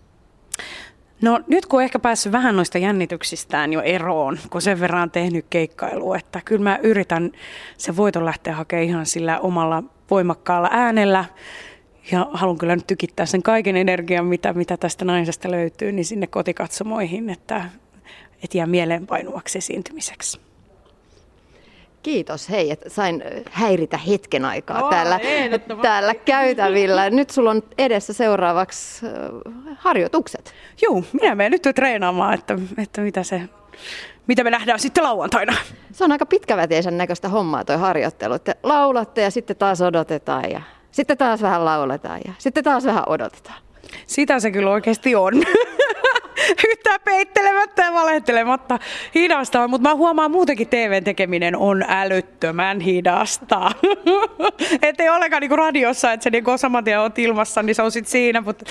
No 1.23 1.41
nyt 1.47 1.67
kun 1.67 1.83
ehkä 1.83 1.99
päässyt 1.99 2.33
vähän 2.33 2.57
noista 2.57 2.79
jännityksistään 2.79 3.73
jo 3.73 3.83
eroon, 3.83 4.39
kun 4.51 4.63
sen 4.63 4.81
verran 4.81 5.03
on 5.03 5.11
tehnyt 5.11 5.47
keikkailua, 5.51 6.17
että 6.17 6.41
kyllä 6.45 6.63
mä 6.63 6.79
yritän 6.83 7.33
se 7.79 7.97
voiton 7.97 8.25
lähteä 8.25 8.55
hakemaan 8.55 8.85
ihan 8.85 9.07
sillä 9.07 9.41
omalla 9.41 9.83
voimakkaalla 10.11 10.69
äänellä. 10.73 11.25
Ja 12.13 12.27
haluan 12.33 12.59
kyllä 12.59 12.77
nyt 12.77 12.87
tykittää 12.87 13.27
sen 13.27 13.43
kaiken 13.43 13.77
energian, 13.77 14.27
mitä, 14.27 14.53
mitä 14.53 14.77
tästä 14.77 15.05
naisesta 15.05 15.51
löytyy, 15.51 15.93
niin 15.93 16.05
sinne 16.05 16.27
kotikatsomoihin, 16.27 17.31
että, 17.31 17.71
että 18.45 18.59
jää 18.59 18.67
mieleenpainuvaksi 18.67 19.59
esiintymiseksi. 19.59 20.46
Kiitos, 22.07 22.51
hei, 22.51 22.71
että 22.71 22.91
sain 22.91 23.23
häiritä 23.51 23.99
hetken 23.99 24.45
aikaa 24.45 24.83
oh, 24.83 24.91
täällä, 24.91 25.21
täällä 25.83 26.15
käytävillä. 26.15 27.11
Nyt 27.11 27.31
sulla 27.31 27.51
on 27.51 27.63
edessä 27.79 28.13
seuraavaksi 28.13 29.07
harjoitukset. 29.77 30.55
Joo, 30.83 31.03
minä 31.13 31.35
menen 31.35 31.53
nyt 31.53 31.75
treenaamaan, 31.75 32.35
että, 32.35 32.59
että 32.79 33.01
mitä, 33.01 33.23
se, 33.23 33.43
mitä 34.27 34.45
me 34.45 34.51
nähdään 34.51 34.81
sitten 34.81 35.05
lauantaina. 35.05 35.57
Se 35.93 36.05
on 36.05 36.13
aika 36.13 36.27
pitkäväteisen 36.27 36.99
näköistä 36.99 37.29
hommaa 37.29 37.65
toi 37.65 37.77
harjoittelu. 37.77 38.39
Te 38.39 38.57
laulatte 38.63 39.23
ja 39.23 39.31
sitten 39.31 39.57
taas 39.57 39.81
odotetaan 39.81 40.51
ja 40.51 40.61
sitten 40.91 41.19
taas 41.19 41.43
vähän 41.43 41.65
lauletaan 41.65 42.21
ja 42.27 42.33
sitten 42.39 42.65
taas 42.65 42.85
vähän 42.85 43.05
odotetaan. 43.07 43.59
Sitä 44.07 44.41
se 44.41 44.51
kyllä 44.51 44.71
oikeasti 44.71 45.15
on. 45.15 45.35
yhtään 46.69 47.01
peittelemättä 47.05 47.83
ja 47.83 47.93
valehtelematta 47.93 48.79
hidasta, 49.15 49.69
mutta 49.69 49.89
mä 49.89 49.95
huomaan 49.95 50.31
muutenkin 50.31 50.69
TVn 50.69 51.05
tekeminen 51.05 51.57
on 51.57 51.85
älyttömän 51.89 52.81
hidasta. 52.81 53.71
Ettei 54.83 55.09
olekaan 55.09 55.41
niinku 55.41 55.57
radiossa, 55.57 56.13
että 56.13 56.25
se 56.25 56.31
niinku 56.31 56.59
saman 56.59 56.85
tien 56.85 57.01
on 57.01 57.11
ilmassa, 57.17 57.63
niin 57.63 57.75
se 57.75 57.83
on 57.83 57.93
sitten 57.93 58.11
siinä, 58.11 58.41
mutta 58.41 58.65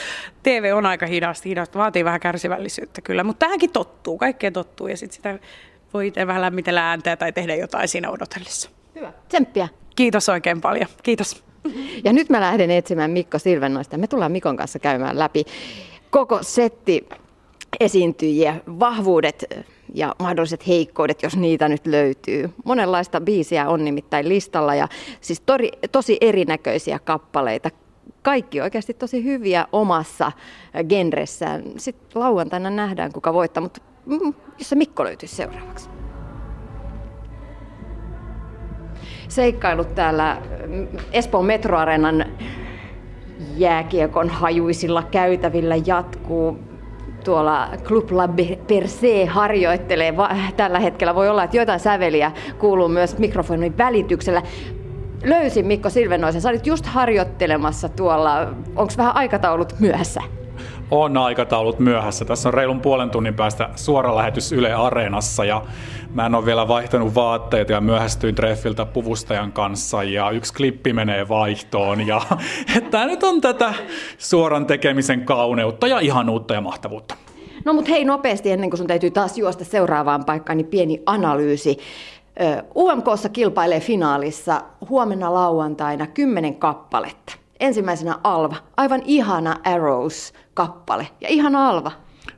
TV 0.43 0.71
on 0.75 0.85
aika 0.85 1.05
hidasta, 1.05 1.49
hidasta, 1.49 1.79
vaatii 1.79 2.05
vähän 2.05 2.19
kärsivällisyyttä 2.19 3.01
kyllä, 3.01 3.23
mutta 3.23 3.45
tähänkin 3.45 3.71
tottuu, 3.71 4.17
kaikkeen 4.17 4.53
tottuu 4.53 4.87
ja 4.87 4.97
sitten 4.97 5.15
sitä 5.15 5.39
voi 5.93 6.07
itse 6.07 6.27
vähän 6.27 6.41
lämmitellä 6.41 6.89
ääntä 6.89 7.15
tai 7.15 7.31
tehdä 7.31 7.55
jotain 7.55 7.87
siinä 7.87 8.09
odotellessa. 8.09 8.69
Hyvä, 8.95 9.13
tsemppiä. 9.29 9.67
Kiitos 9.95 10.29
oikein 10.29 10.61
paljon, 10.61 10.87
kiitos. 11.03 11.43
Ja 12.03 12.13
nyt 12.13 12.29
mä 12.29 12.41
lähden 12.41 12.71
etsimään 12.71 13.11
Mikko 13.11 13.39
Silvennoista. 13.39 13.97
Me 13.97 14.07
tullaan 14.07 14.31
Mikon 14.31 14.57
kanssa 14.57 14.79
käymään 14.79 15.19
läpi 15.19 15.45
koko 16.09 16.39
setti 16.41 17.09
esiintyjiä, 17.79 18.55
vahvuudet 18.79 19.45
ja 19.93 20.15
mahdolliset 20.19 20.67
heikkoudet, 20.67 21.23
jos 21.23 21.37
niitä 21.37 21.69
nyt 21.69 21.87
löytyy. 21.87 22.49
Monenlaista 22.65 23.21
biisiä 23.21 23.69
on 23.69 23.85
nimittäin 23.85 24.29
listalla 24.29 24.75
ja 24.75 24.87
siis 25.21 25.41
tori, 25.45 25.71
tosi 25.91 26.17
erinäköisiä 26.21 26.99
kappaleita. 26.99 27.69
Kaikki 28.21 28.61
oikeasti 28.61 28.93
tosi 28.93 29.23
hyviä 29.23 29.67
omassa 29.71 30.31
genressään. 30.89 31.63
Sitten 31.77 32.21
lauantaina 32.21 32.69
nähdään, 32.69 33.11
kuka 33.11 33.33
voittaa, 33.33 33.63
mutta 33.63 33.81
mm, 34.05 34.33
jos 34.59 34.69
se 34.69 34.75
Mikko 34.75 35.03
löytyy 35.03 35.29
seuraavaksi. 35.29 35.89
Seikkailut 39.27 39.95
täällä 39.95 40.41
mm, 40.67 40.87
Espoon 41.11 41.45
metroarenan 41.45 42.25
jääkiekon 43.57 44.29
hajuisilla 44.29 45.03
käytävillä 45.03 45.75
jatkuu 45.85 46.59
tuolla 47.25 47.69
Club 47.83 48.11
La 48.11 48.29
Per 48.67 48.87
Se 48.87 49.25
harjoittelee 49.25 50.13
tällä 50.57 50.79
hetkellä. 50.79 51.15
Voi 51.15 51.29
olla, 51.29 51.43
että 51.43 51.57
joitain 51.57 51.79
säveliä 51.79 52.31
kuuluu 52.59 52.87
myös 52.87 53.17
mikrofonin 53.17 53.77
välityksellä. 53.77 54.41
Löysin 55.23 55.67
Mikko 55.67 55.89
Silvenoisen, 55.89 56.41
sä 56.41 56.49
olit 56.49 56.67
just 56.67 56.85
harjoittelemassa 56.85 57.89
tuolla, 57.89 58.41
onko 58.75 58.93
vähän 58.97 59.15
aikataulut 59.15 59.73
myöhässä? 59.79 60.21
On 60.91 61.17
aikataulut 61.17 61.79
myöhässä. 61.79 62.25
Tässä 62.25 62.49
on 62.49 62.53
reilun 62.53 62.81
puolen 62.81 63.09
tunnin 63.09 63.33
päästä 63.33 63.69
suora 63.75 64.15
lähetys 64.15 64.51
Yle 64.51 64.73
Areenassa 64.73 65.45
ja 65.45 65.61
mä 66.13 66.25
en 66.25 66.35
ole 66.35 66.45
vielä 66.45 66.67
vaihtanut 66.67 67.15
vaatteita 67.15 67.71
ja 67.71 67.81
myöhästyin 67.81 68.35
treffiltä 68.35 68.85
puvustajan 68.85 69.51
kanssa 69.51 70.03
ja 70.03 70.31
yksi 70.31 70.53
klippi 70.53 70.93
menee 70.93 71.27
vaihtoon 71.29 72.07
ja 72.07 72.21
tämä 72.91 73.05
nyt 73.05 73.23
on 73.23 73.41
tätä 73.41 73.73
suoran 74.17 74.65
tekemisen 74.65 75.25
kauneutta 75.25 75.87
ja 75.87 75.99
ihanuutta 75.99 76.53
ja 76.53 76.61
mahtavuutta. 76.61 77.15
No 77.65 77.73
mutta 77.73 77.91
hei 77.91 78.05
nopeasti 78.05 78.51
ennen 78.51 78.69
kuin 78.69 78.77
sun 78.77 78.87
täytyy 78.87 79.11
taas 79.11 79.37
juosta 79.37 79.65
seuraavaan 79.65 80.25
paikkaan, 80.25 80.57
niin 80.57 80.67
pieni 80.67 81.03
analyysi. 81.05 81.77
UMKssa 82.75 83.29
kilpailee 83.29 83.79
finaalissa 83.79 84.61
huomenna 84.89 85.33
lauantaina 85.33 86.07
kymmenen 86.07 86.55
kappaletta. 86.55 87.44
Ensimmäisenä 87.59 88.19
Alva, 88.23 88.55
aivan 88.77 89.01
ihana 89.05 89.55
Arrows-kappale 89.63 91.07
ja 91.21 91.27
ihana 91.29 91.69
Alva. 91.69 91.91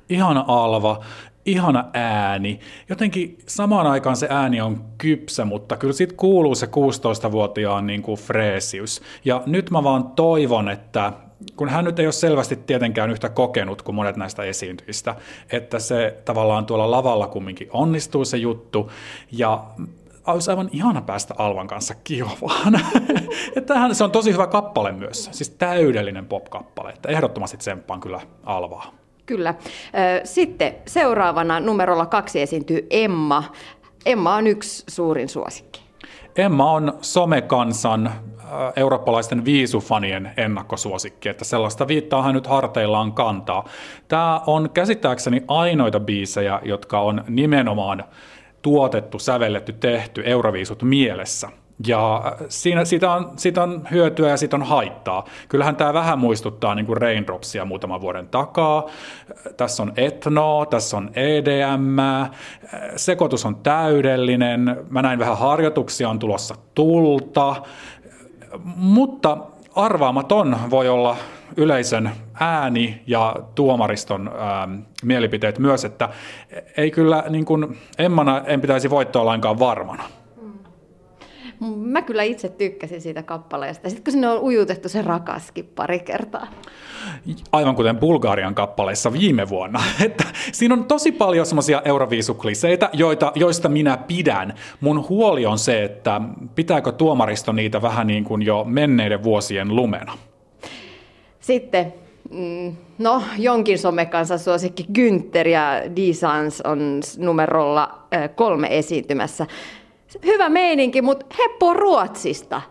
Ihana 0.09 0.45
Alva, 0.47 0.99
ihana 1.45 1.85
ääni. 1.93 2.59
Jotenkin 2.89 3.37
samaan 3.47 3.87
aikaan 3.87 4.15
se 4.15 4.27
ääni 4.29 4.61
on 4.61 4.85
kypsä, 4.97 5.45
mutta 5.45 5.77
kyllä 5.77 5.93
siitä 5.93 6.13
kuuluu 6.17 6.55
se 6.55 6.65
16-vuotiaan 6.65 7.87
niin 7.87 8.01
kuin 8.01 8.19
freesius. 8.19 9.01
Ja 9.25 9.43
nyt 9.45 9.71
mä 9.71 9.83
vaan 9.83 10.03
toivon, 10.07 10.69
että 10.69 11.13
kun 11.55 11.69
hän 11.69 11.85
nyt 11.85 11.99
ei 11.99 12.05
ole 12.05 12.11
selvästi 12.11 12.55
tietenkään 12.55 13.09
yhtä 13.09 13.29
kokenut 13.29 13.81
kuin 13.81 13.95
monet 13.95 14.17
näistä 14.17 14.43
esiintyjistä, 14.43 15.15
että 15.51 15.79
se 15.79 16.21
tavallaan 16.25 16.65
tuolla 16.65 16.91
lavalla 16.91 17.27
kumminkin 17.27 17.67
onnistuu 17.71 18.25
se 18.25 18.37
juttu, 18.37 18.91
ja 19.31 19.63
olisi 20.33 20.51
aivan 20.51 20.69
ihana 20.71 21.01
päästä 21.01 21.33
Alvan 21.37 21.67
kanssa 21.67 21.95
kiovaan. 22.03 22.79
Tämähän 23.65 23.95
se 23.95 24.03
on 24.03 24.11
tosi 24.11 24.33
hyvä 24.33 24.47
kappale 24.47 24.91
myös, 24.91 25.29
siis 25.31 25.49
täydellinen 25.49 26.25
pop-kappale, 26.25 26.89
että 26.89 27.09
ehdottomasti 27.09 27.57
tsemppaan 27.57 27.99
kyllä 27.99 28.21
Alvaa. 28.43 28.91
Kyllä. 29.25 29.55
Sitten 30.23 30.75
seuraavana 30.87 31.59
numerolla 31.59 32.05
kaksi 32.05 32.41
esiintyy 32.41 32.87
Emma. 32.89 33.43
Emma 34.05 34.35
on 34.35 34.47
yksi 34.47 34.83
suurin 34.87 35.29
suosikki. 35.29 35.81
Emma 36.35 36.71
on 36.71 36.97
somekansan 37.01 38.11
eurooppalaisten 38.75 39.45
viisufanien 39.45 40.31
ennakkosuosikki, 40.37 41.29
että 41.29 41.45
sellaista 41.45 41.87
viittaa 41.87 42.23
hän 42.23 42.33
nyt 42.33 42.47
harteillaan 42.47 43.13
kantaa. 43.13 43.65
Tämä 44.07 44.41
on 44.47 44.69
käsittääkseni 44.69 45.43
ainoita 45.47 45.99
biisejä, 45.99 46.59
jotka 46.63 46.99
on 46.99 47.23
nimenomaan 47.27 48.03
tuotettu, 48.61 49.19
sävelletty, 49.19 49.73
tehty 49.73 50.23
Euroviisut 50.25 50.83
mielessä. 50.83 51.49
Ja 51.87 52.35
siinä, 52.49 52.85
siitä, 52.85 53.13
on, 53.13 53.31
siitä 53.35 53.63
on 53.63 53.87
hyötyä 53.91 54.29
ja 54.29 54.37
siitä 54.37 54.55
on 54.55 54.63
haittaa. 54.63 55.25
Kyllähän 55.49 55.75
tämä 55.75 55.93
vähän 55.93 56.19
muistuttaa 56.19 56.75
niin 56.75 56.85
kuin 56.85 56.97
Raindropsia 56.97 57.65
muutaman 57.65 58.01
vuoden 58.01 58.27
takaa. 58.27 58.85
Tässä 59.57 59.83
on 59.83 59.93
etno, 59.97 60.65
tässä 60.65 60.97
on 60.97 61.11
EDM, 61.13 61.97
sekoitus 62.95 63.45
on 63.45 63.55
täydellinen. 63.55 64.85
Mä 64.89 65.01
näin 65.01 65.19
vähän 65.19 65.37
harjoituksia, 65.37 66.09
on 66.09 66.19
tulossa 66.19 66.55
tulta. 66.75 67.55
Mutta 68.75 69.37
arvaamaton 69.75 70.57
voi 70.69 70.89
olla 70.89 71.15
yleisön 71.57 72.11
ääni 72.39 73.01
ja 73.07 73.35
tuomariston 73.55 74.31
ää, 74.37 74.67
mielipiteet 75.03 75.59
myös, 75.59 75.85
että 75.85 76.09
ei 76.77 76.91
kyllä 76.91 77.23
niin 77.29 77.45
kuin 77.45 77.77
Emmana 77.97 78.41
en 78.45 78.61
pitäisi 78.61 78.89
voittaa 78.89 79.25
lainkaan 79.25 79.59
varmana. 79.59 80.03
Mä 81.75 82.01
kyllä 82.01 82.23
itse 82.23 82.49
tykkäsin 82.49 83.01
siitä 83.01 83.23
kappaleesta. 83.23 83.89
Sitten 83.89 84.03
kun 84.03 84.11
sinne 84.11 84.29
on 84.29 84.41
ujutettu 84.41 84.89
se 84.89 85.01
rakaskin 85.01 85.65
pari 85.75 85.99
kertaa. 85.99 86.47
Aivan 87.51 87.75
kuten 87.75 87.97
Bulgarian 87.97 88.55
kappaleissa 88.55 89.13
viime 89.13 89.49
vuonna. 89.49 89.83
Että 90.05 90.23
siinä 90.51 90.73
on 90.75 90.85
tosi 90.85 91.11
paljon 91.11 91.45
semmoisia 91.45 91.81
euroviisukliseitä, 91.85 92.89
joita, 92.93 93.31
joista 93.35 93.69
minä 93.69 93.97
pidän. 93.97 94.53
Mun 94.81 95.09
huoli 95.09 95.45
on 95.45 95.59
se, 95.59 95.83
että 95.83 96.21
pitääkö 96.55 96.91
tuomaristo 96.91 97.51
niitä 97.51 97.81
vähän 97.81 98.07
niin 98.07 98.23
kuin 98.23 98.41
jo 98.41 98.63
menneiden 98.63 99.23
vuosien 99.23 99.75
lumena. 99.75 100.17
Sitten 101.47 101.93
mm, 102.31 102.75
No, 102.97 103.23
jonkin 103.37 103.79
somekansa 103.79 104.37
suosikki 104.37 104.85
Günther 104.97 105.47
ja 105.47 105.81
Disans 105.95 106.61
on 106.61 107.01
numerolla 107.17 108.07
kolme 108.35 108.77
esiintymässä 108.77 109.47
hyvä 110.25 110.49
meininki, 110.49 111.01
mutta 111.01 111.25
heppo 111.39 111.73
Ruotsista. 111.73 112.61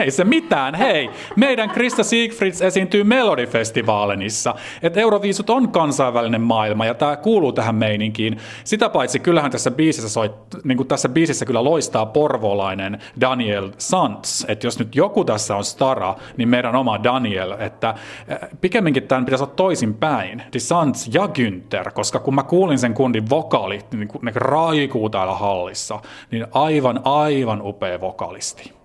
Ei 0.00 0.10
se 0.10 0.24
mitään, 0.24 0.74
hei. 0.74 1.10
Meidän 1.36 1.70
Krista 1.70 2.04
Siegfrieds 2.04 2.62
esiintyy 2.62 3.04
Melodifestivaalenissa. 3.04 4.54
Että 4.82 5.00
Euroviisut 5.00 5.50
on 5.50 5.68
kansainvälinen 5.68 6.40
maailma 6.40 6.86
ja 6.86 6.94
tämä 6.94 7.16
kuuluu 7.16 7.52
tähän 7.52 7.74
meininkiin. 7.74 8.38
Sitä 8.64 8.88
paitsi 8.88 9.18
kyllähän 9.18 9.50
tässä 9.50 9.70
biisissä, 9.70 10.08
soit, 10.08 10.46
niin 10.64 10.76
kuin 10.76 10.88
tässä 10.88 11.08
biisissä 11.08 11.46
kyllä 11.46 11.64
loistaa 11.64 12.06
porvolainen 12.06 12.98
Daniel 13.20 13.70
Sanz. 13.78 14.44
Että 14.48 14.66
jos 14.66 14.78
nyt 14.78 14.96
joku 14.96 15.24
tässä 15.24 15.56
on 15.56 15.64
stara, 15.64 16.14
niin 16.36 16.48
meidän 16.48 16.76
oma 16.76 17.02
Daniel. 17.04 17.56
Että 17.58 17.94
pikemminkin 18.60 19.02
tämän 19.02 19.24
pitäisi 19.24 19.44
olla 19.44 19.54
toisin 19.56 19.94
päin. 19.94 20.42
Di 20.52 20.60
Sanz 20.60 21.08
ja 21.14 21.26
Günther, 21.26 21.90
koska 21.92 22.18
kun 22.18 22.34
mä 22.34 22.42
kuulin 22.42 22.78
sen 22.78 22.94
kundin 22.94 23.30
vokaalit, 23.30 23.92
niin 23.92 24.08
ne 24.22 24.32
raikuu 24.34 25.10
täällä 25.10 25.34
hallissa, 25.34 26.00
niin 26.30 26.46
aivan, 26.52 27.00
aivan 27.04 27.62
upea 27.62 28.00
vokalisti. 28.00 28.83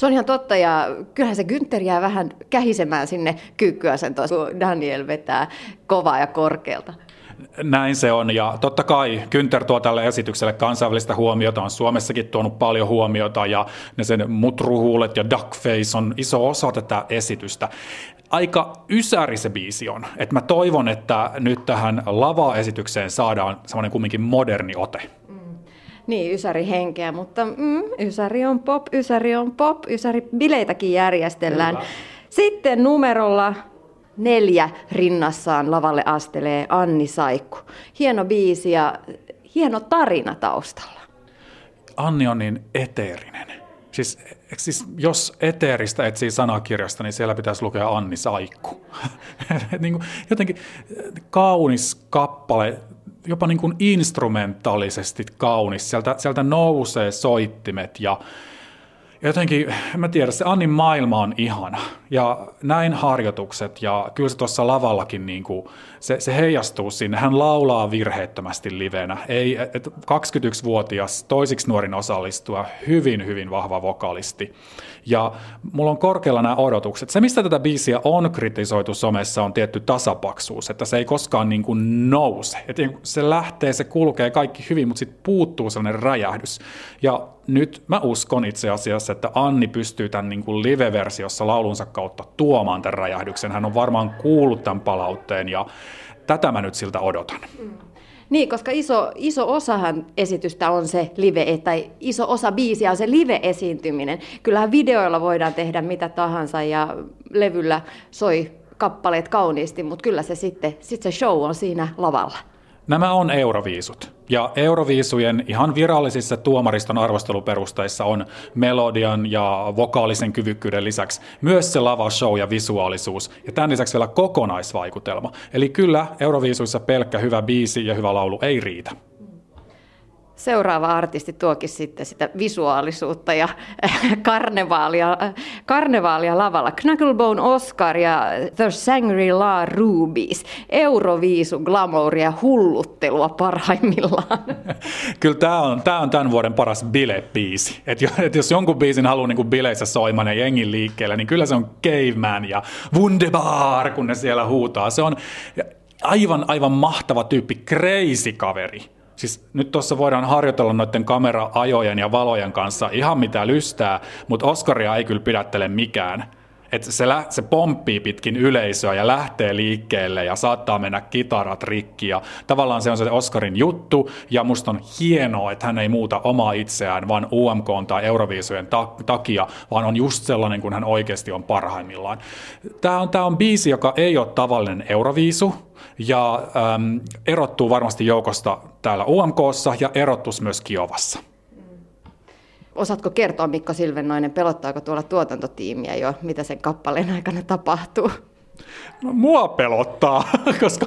Se 0.00 0.06
on 0.06 0.12
ihan 0.12 0.24
totta 0.24 0.56
ja 0.56 0.88
kyllähän 1.14 1.36
se 1.36 1.42
Günther 1.42 1.82
jää 1.82 2.00
vähän 2.00 2.30
kähisemään 2.50 3.06
sinne 3.06 3.36
kyykkyasentoon, 3.56 4.28
kun 4.28 4.60
Daniel 4.60 5.06
vetää 5.06 5.48
kovaa 5.86 6.18
ja 6.18 6.26
korkealta. 6.26 6.94
Näin 7.62 7.96
se 7.96 8.12
on 8.12 8.34
ja 8.34 8.58
totta 8.60 8.84
kai 8.84 9.22
Günther 9.34 9.64
tuo 9.64 9.80
tälle 9.80 10.06
esitykselle 10.06 10.52
kansainvälistä 10.52 11.14
huomiota, 11.14 11.62
on 11.62 11.70
Suomessakin 11.70 12.28
tuonut 12.28 12.58
paljon 12.58 12.88
huomiota 12.88 13.46
ja 13.46 13.66
ne 13.96 14.04
sen 14.04 14.30
mutruhuulet 14.30 15.16
ja 15.16 15.30
duckface 15.30 15.98
on 15.98 16.14
iso 16.16 16.48
osa 16.48 16.72
tätä 16.72 17.04
esitystä. 17.08 17.68
Aika 18.30 18.72
ysäri 18.90 19.36
se 19.36 19.50
biisi 19.50 19.88
on, 19.88 20.06
että 20.16 20.34
mä 20.34 20.40
toivon, 20.40 20.88
että 20.88 21.30
nyt 21.38 21.66
tähän 21.66 22.02
lava-esitykseen 22.06 23.10
saadaan 23.10 23.60
semmoinen 23.66 23.90
kumminkin 23.90 24.20
moderni 24.20 24.72
ote. 24.76 25.19
Niin, 26.10 26.34
Ysäri 26.34 26.68
henkeä, 26.68 27.12
mutta 27.12 27.44
mm, 27.44 27.82
Ysäri 27.98 28.44
on 28.44 28.60
pop, 28.60 28.86
Ysäri 28.92 29.36
on 29.36 29.52
pop, 29.52 29.78
Ysäri 29.88 30.28
bileitäkin 30.36 30.92
järjestellään. 30.92 31.76
Hyvä. 31.76 31.86
Sitten 32.30 32.82
numerolla 32.82 33.54
neljä 34.16 34.70
rinnassaan 34.92 35.70
lavalle 35.70 36.02
astelee 36.06 36.66
Anni 36.68 37.06
Saikku. 37.06 37.58
Hieno 37.98 38.24
biisi 38.24 38.70
ja 38.70 38.94
hieno 39.54 39.80
tarina 39.80 40.34
taustalla. 40.34 41.00
Anni 41.96 42.26
on 42.26 42.38
niin 42.38 42.64
eteerinen. 42.74 43.48
Siis, 43.92 44.18
siis 44.56 44.84
jos 44.98 45.36
eteeristä 45.40 46.06
etsii 46.06 46.30
sanakirjasta, 46.30 47.02
niin 47.02 47.12
siellä 47.12 47.34
pitäisi 47.34 47.62
lukea 47.62 47.88
Anni 47.88 48.16
Saikku. 48.16 48.86
niin 49.78 49.92
kuin, 49.92 50.04
jotenkin 50.30 50.56
kaunis 51.30 52.06
kappale, 52.10 52.78
jopa 53.26 53.46
niin 53.46 53.58
kuin 53.58 53.76
instrumentaalisesti 53.78 55.24
kaunis. 55.38 55.90
Sieltä, 55.90 56.14
sieltä 56.18 56.42
nousee 56.42 57.10
soittimet 57.10 58.00
ja 58.00 58.20
jotenkin, 59.22 59.74
en 59.94 60.00
mä 60.00 60.08
tiedä, 60.08 60.32
se 60.32 60.44
Annin 60.46 60.70
maailma 60.70 61.18
on 61.18 61.34
ihana. 61.36 61.78
Ja 62.10 62.46
näin 62.62 62.92
harjoitukset 62.92 63.82
ja 63.82 64.10
kyllä 64.14 64.28
se 64.28 64.36
tuossa 64.36 64.66
lavallakin 64.66 65.26
niin 65.26 65.42
kuin, 65.42 65.66
se, 66.00 66.20
se 66.20 66.36
heijastuu 66.36 66.90
sinne. 66.90 67.16
Hän 67.16 67.38
laulaa 67.38 67.90
virheettömästi 67.90 68.78
livenä. 68.78 69.16
Ei, 69.28 69.56
et 69.74 69.86
21-vuotias, 69.86 71.24
toisiksi 71.24 71.68
nuorin 71.68 71.94
osallistua, 71.94 72.64
hyvin, 72.86 73.26
hyvin 73.26 73.50
vahva 73.50 73.82
vokalisti. 73.82 74.54
Ja 75.06 75.32
mulla 75.72 75.90
on 75.90 75.98
korkealla 75.98 76.42
nämä 76.42 76.56
odotukset. 76.56 77.10
Se, 77.10 77.20
mistä 77.20 77.42
tätä 77.42 77.60
biisiä 77.60 78.00
on 78.04 78.30
kritisoitu 78.32 78.94
somessa, 78.94 79.42
on 79.42 79.52
tietty 79.52 79.80
tasapaksuus, 79.80 80.70
että 80.70 80.84
se 80.84 80.96
ei 80.96 81.04
koskaan 81.04 81.48
niin 81.48 81.62
kuin 81.62 82.10
nouse. 82.10 82.58
Että 82.68 82.82
se 83.02 83.30
lähtee, 83.30 83.72
se 83.72 83.84
kulkee 83.84 84.30
kaikki 84.30 84.66
hyvin, 84.70 84.88
mutta 84.88 84.98
sitten 84.98 85.20
puuttuu 85.22 85.70
sellainen 85.70 86.02
räjähdys. 86.02 86.58
Ja 87.02 87.28
nyt 87.46 87.82
mä 87.86 88.00
uskon 88.00 88.44
itse 88.44 88.70
asiassa, 88.70 89.12
että 89.12 89.30
Anni 89.34 89.68
pystyy 89.68 90.08
tämän 90.08 90.28
niin 90.28 90.44
kuin 90.44 90.62
live-versiossa 90.62 91.46
laulunsa 91.46 91.86
kautta 92.00 92.24
tuomaan 92.36 92.82
tämän 92.82 92.98
räjähdyksen. 92.98 93.52
Hän 93.52 93.64
on 93.64 93.74
varmaan 93.74 94.10
kuullut 94.10 94.64
tämän 94.64 94.80
palautteen 94.80 95.48
ja 95.48 95.66
tätä 96.26 96.52
mä 96.52 96.62
nyt 96.62 96.74
siltä 96.74 97.00
odotan. 97.00 97.40
Mm. 97.58 97.70
Niin, 98.30 98.48
koska 98.48 98.70
iso, 98.70 99.12
iso 99.14 99.52
osahan 99.52 100.06
esitystä 100.16 100.70
on 100.70 100.88
se 100.88 101.10
live, 101.16 101.58
tai 101.64 101.90
iso 102.00 102.30
osa 102.30 102.52
biisiä 102.52 102.90
on 102.90 102.96
se 102.96 103.10
live-esiintyminen. 103.10 104.18
Kyllähän 104.42 104.70
videoilla 104.70 105.20
voidaan 105.20 105.54
tehdä 105.54 105.82
mitä 105.82 106.08
tahansa 106.08 106.62
ja 106.62 106.96
levyllä 107.30 107.80
soi 108.10 108.52
kappaleet 108.78 109.28
kauniisti, 109.28 109.82
mutta 109.82 110.02
kyllä 110.02 110.22
se 110.22 110.34
sitten 110.34 110.76
sit 110.80 111.02
se 111.02 111.10
show 111.10 111.42
on 111.42 111.54
siinä 111.54 111.88
lavalla. 111.96 112.38
Nämä 112.86 113.12
on 113.12 113.30
Euroviisut. 113.30 114.12
Ja 114.28 114.52
Euroviisujen 114.56 115.44
ihan 115.46 115.74
virallisissa 115.74 116.36
tuomariston 116.36 116.98
arvosteluperusteissa 116.98 118.04
on 118.04 118.26
melodian 118.54 119.30
ja 119.30 119.72
vokaalisen 119.76 120.32
kyvykkyyden 120.32 120.84
lisäksi 120.84 121.20
myös 121.40 121.72
se 121.72 121.80
lava 121.80 122.10
show 122.10 122.38
ja 122.38 122.50
visuaalisuus. 122.50 123.30
Ja 123.46 123.52
tämän 123.52 123.70
lisäksi 123.70 123.94
vielä 123.94 124.06
kokonaisvaikutelma. 124.06 125.32
Eli 125.52 125.68
kyllä 125.68 126.06
Euroviisuissa 126.20 126.80
pelkkä 126.80 127.18
hyvä 127.18 127.42
biisi 127.42 127.86
ja 127.86 127.94
hyvä 127.94 128.14
laulu 128.14 128.38
ei 128.42 128.60
riitä 128.60 128.90
seuraava 130.44 130.86
artisti 130.86 131.32
tuokin 131.32 131.68
sitten 131.68 132.06
sitä 132.06 132.30
visuaalisuutta 132.38 133.34
ja 133.34 133.48
karnevaalia, 134.22 135.16
karnevaalia 135.66 136.38
lavalla. 136.38 136.70
Knucklebone 136.70 137.40
Oscar 137.40 137.96
ja 137.96 138.26
The 138.56 138.70
Shangri-La 138.70 139.66
Rubies. 139.66 140.44
Euroviisu, 140.68 141.58
glamouria, 141.58 142.32
hulluttelua 142.42 143.28
parhaimmillaan. 143.28 144.44
Kyllä 145.20 145.34
tämä 145.34 145.60
on, 145.60 145.82
tämä 145.82 146.00
on 146.00 146.10
tämän 146.10 146.30
vuoden 146.30 146.54
paras 146.54 146.84
bilebiisi. 146.84 147.82
Et 147.86 148.00
et 148.18 148.34
jos 148.34 148.50
jonkun 148.50 148.78
biisin 148.78 149.06
haluaa 149.06 149.26
niin 149.26 149.46
bileissä 149.46 149.86
soimaan 149.86 150.26
ja 150.26 150.34
jengin 150.34 150.70
liikkeelle, 150.70 151.16
niin 151.16 151.26
kyllä 151.26 151.46
se 151.46 151.54
on 151.54 151.70
Caveman 151.86 152.48
ja 152.48 152.62
Wunderbar, 152.94 153.90
kun 153.90 154.06
ne 154.06 154.14
siellä 154.14 154.46
huutaa. 154.46 154.90
Se 154.90 155.02
on 155.02 155.16
aivan, 156.02 156.44
aivan 156.48 156.72
mahtava 156.72 157.24
tyyppi, 157.24 157.54
crazy 157.54 158.32
kaveri 158.32 158.99
Siis 159.20 159.48
nyt 159.52 159.70
tuossa 159.70 159.98
voidaan 159.98 160.24
harjoitella 160.24 160.72
noiden 160.72 161.04
kamera-ajojen 161.04 161.98
ja 161.98 162.12
valojen 162.12 162.52
kanssa 162.52 162.88
ihan 162.92 163.18
mitä 163.18 163.46
lystää, 163.46 164.00
mutta 164.28 164.46
Oscaria 164.46 164.96
ei 164.96 165.04
kyllä 165.04 165.20
pidättele 165.20 165.68
mikään. 165.68 166.24
että 166.72 166.92
se, 166.92 167.08
lä- 167.08 167.24
se 167.28 167.42
pomppii 167.42 168.00
pitkin 168.00 168.36
yleisöä 168.36 168.94
ja 168.94 169.06
lähtee 169.06 169.56
liikkeelle 169.56 170.24
ja 170.24 170.36
saattaa 170.36 170.78
mennä 170.78 171.00
kitarat 171.00 171.62
rikki. 171.62 172.08
Ja 172.08 172.22
tavallaan 172.46 172.82
se 172.82 172.90
on 172.90 172.96
se 172.96 173.10
Oscarin 173.10 173.56
juttu 173.56 174.10
ja 174.30 174.44
musta 174.44 174.70
on 174.70 174.80
hienoa, 175.00 175.52
että 175.52 175.66
hän 175.66 175.78
ei 175.78 175.88
muuta 175.88 176.20
omaa 176.24 176.52
itseään 176.52 177.08
vaan 177.08 177.28
UMK 177.32 177.66
tai 177.86 178.04
Euroviisujen 178.04 178.66
ta- 178.66 178.92
takia, 179.06 179.46
vaan 179.70 179.84
on 179.84 179.96
just 179.96 180.24
sellainen 180.24 180.60
kuin 180.60 180.74
hän 180.74 180.84
oikeasti 180.84 181.32
on 181.32 181.42
parhaimmillaan. 181.42 182.18
Tämä 182.80 183.00
on, 183.00 183.08
tämä 183.08 183.24
on 183.24 183.38
biisi, 183.38 183.70
joka 183.70 183.92
ei 183.96 184.16
ole 184.16 184.26
tavallinen 184.26 184.84
Euroviisu, 184.88 185.54
ja 185.98 186.42
äm, 186.74 187.00
erottuu 187.26 187.70
varmasti 187.70 188.06
joukosta 188.06 188.58
täällä 188.82 189.04
UMKssa 189.04 189.74
ja 189.80 189.90
erottus 189.94 190.40
myös 190.40 190.60
Kiovassa. 190.60 191.18
Osaatko 192.74 193.10
kertoa, 193.10 193.46
Mikko 193.46 193.72
Silvennoinen, 193.72 194.30
pelottaako 194.30 194.80
tuolla 194.80 195.02
tuotantotiimiä 195.02 195.96
jo, 195.96 196.14
mitä 196.22 196.42
sen 196.42 196.58
kappaleen 196.58 197.10
aikana 197.10 197.42
tapahtuu? 197.42 198.10
No, 199.02 199.12
mua 199.12 199.48
pelottaa, 199.48 200.28
koska 200.60 200.86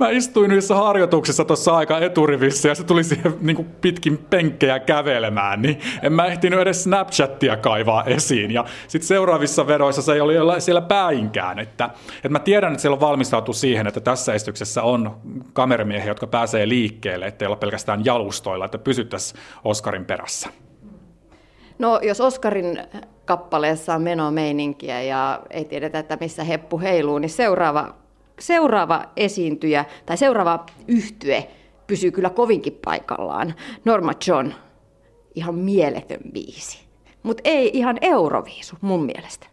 mä 0.00 0.10
istuin 0.10 0.50
niissä 0.50 0.74
harjoituksissa 0.74 1.44
tuossa 1.44 1.76
aika 1.76 1.98
eturivissä 1.98 2.68
ja 2.68 2.74
se 2.74 2.84
tuli 2.84 3.04
siihen 3.04 3.34
niin 3.40 3.56
kuin 3.56 3.68
pitkin 3.80 4.18
penkkejä 4.18 4.78
kävelemään, 4.78 5.62
niin 5.62 5.80
en 6.02 6.12
mä 6.12 6.26
ehtinyt 6.26 6.60
edes 6.60 6.82
Snapchattia 6.82 7.56
kaivaa 7.56 8.04
esiin. 8.04 8.50
Ja 8.50 8.64
sitten 8.88 9.08
seuraavissa 9.08 9.66
vedoissa 9.66 10.02
se 10.02 10.12
ei 10.12 10.20
ole 10.20 10.60
siellä 10.60 10.80
päinkään. 10.80 11.58
Että, 11.58 11.90
että 12.16 12.28
mä 12.28 12.38
tiedän, 12.38 12.72
että 12.72 12.82
siellä 12.82 12.94
on 12.94 13.00
valmistautu 13.00 13.52
siihen, 13.52 13.86
että 13.86 14.00
tässä 14.00 14.34
esityksessä 14.34 14.82
on 14.82 15.16
kameramiehiä, 15.52 16.10
jotka 16.10 16.26
pääsee 16.26 16.68
liikkeelle, 16.68 17.26
ettei 17.26 17.46
olla 17.46 17.56
pelkästään 17.56 18.04
jalustoilla, 18.04 18.64
että 18.64 18.78
pysyttäisiin 18.78 19.40
Oscarin 19.64 20.04
perässä. 20.04 20.63
No 21.78 22.00
jos 22.02 22.20
Oskarin 22.20 22.82
kappaleessa 23.24 23.94
on 23.94 24.02
menomeininkiä 24.02 25.02
ja 25.02 25.42
ei 25.50 25.64
tiedetä, 25.64 25.98
että 25.98 26.18
missä 26.20 26.44
heppu 26.44 26.80
heiluu, 26.80 27.18
niin 27.18 27.30
seuraava, 27.30 27.94
seuraava 28.38 29.04
esiintyjä 29.16 29.84
tai 30.06 30.16
seuraava 30.16 30.66
yhtye 30.88 31.48
pysyy 31.86 32.10
kyllä 32.10 32.30
kovinkin 32.30 32.78
paikallaan. 32.84 33.54
Norma 33.84 34.12
John, 34.26 34.52
ihan 35.34 35.54
mieletön 35.54 36.20
biisi. 36.32 36.84
Mutta 37.22 37.40
ei 37.44 37.70
ihan 37.74 37.98
euroviisu 38.00 38.76
mun 38.80 39.04
mielestä. 39.04 39.46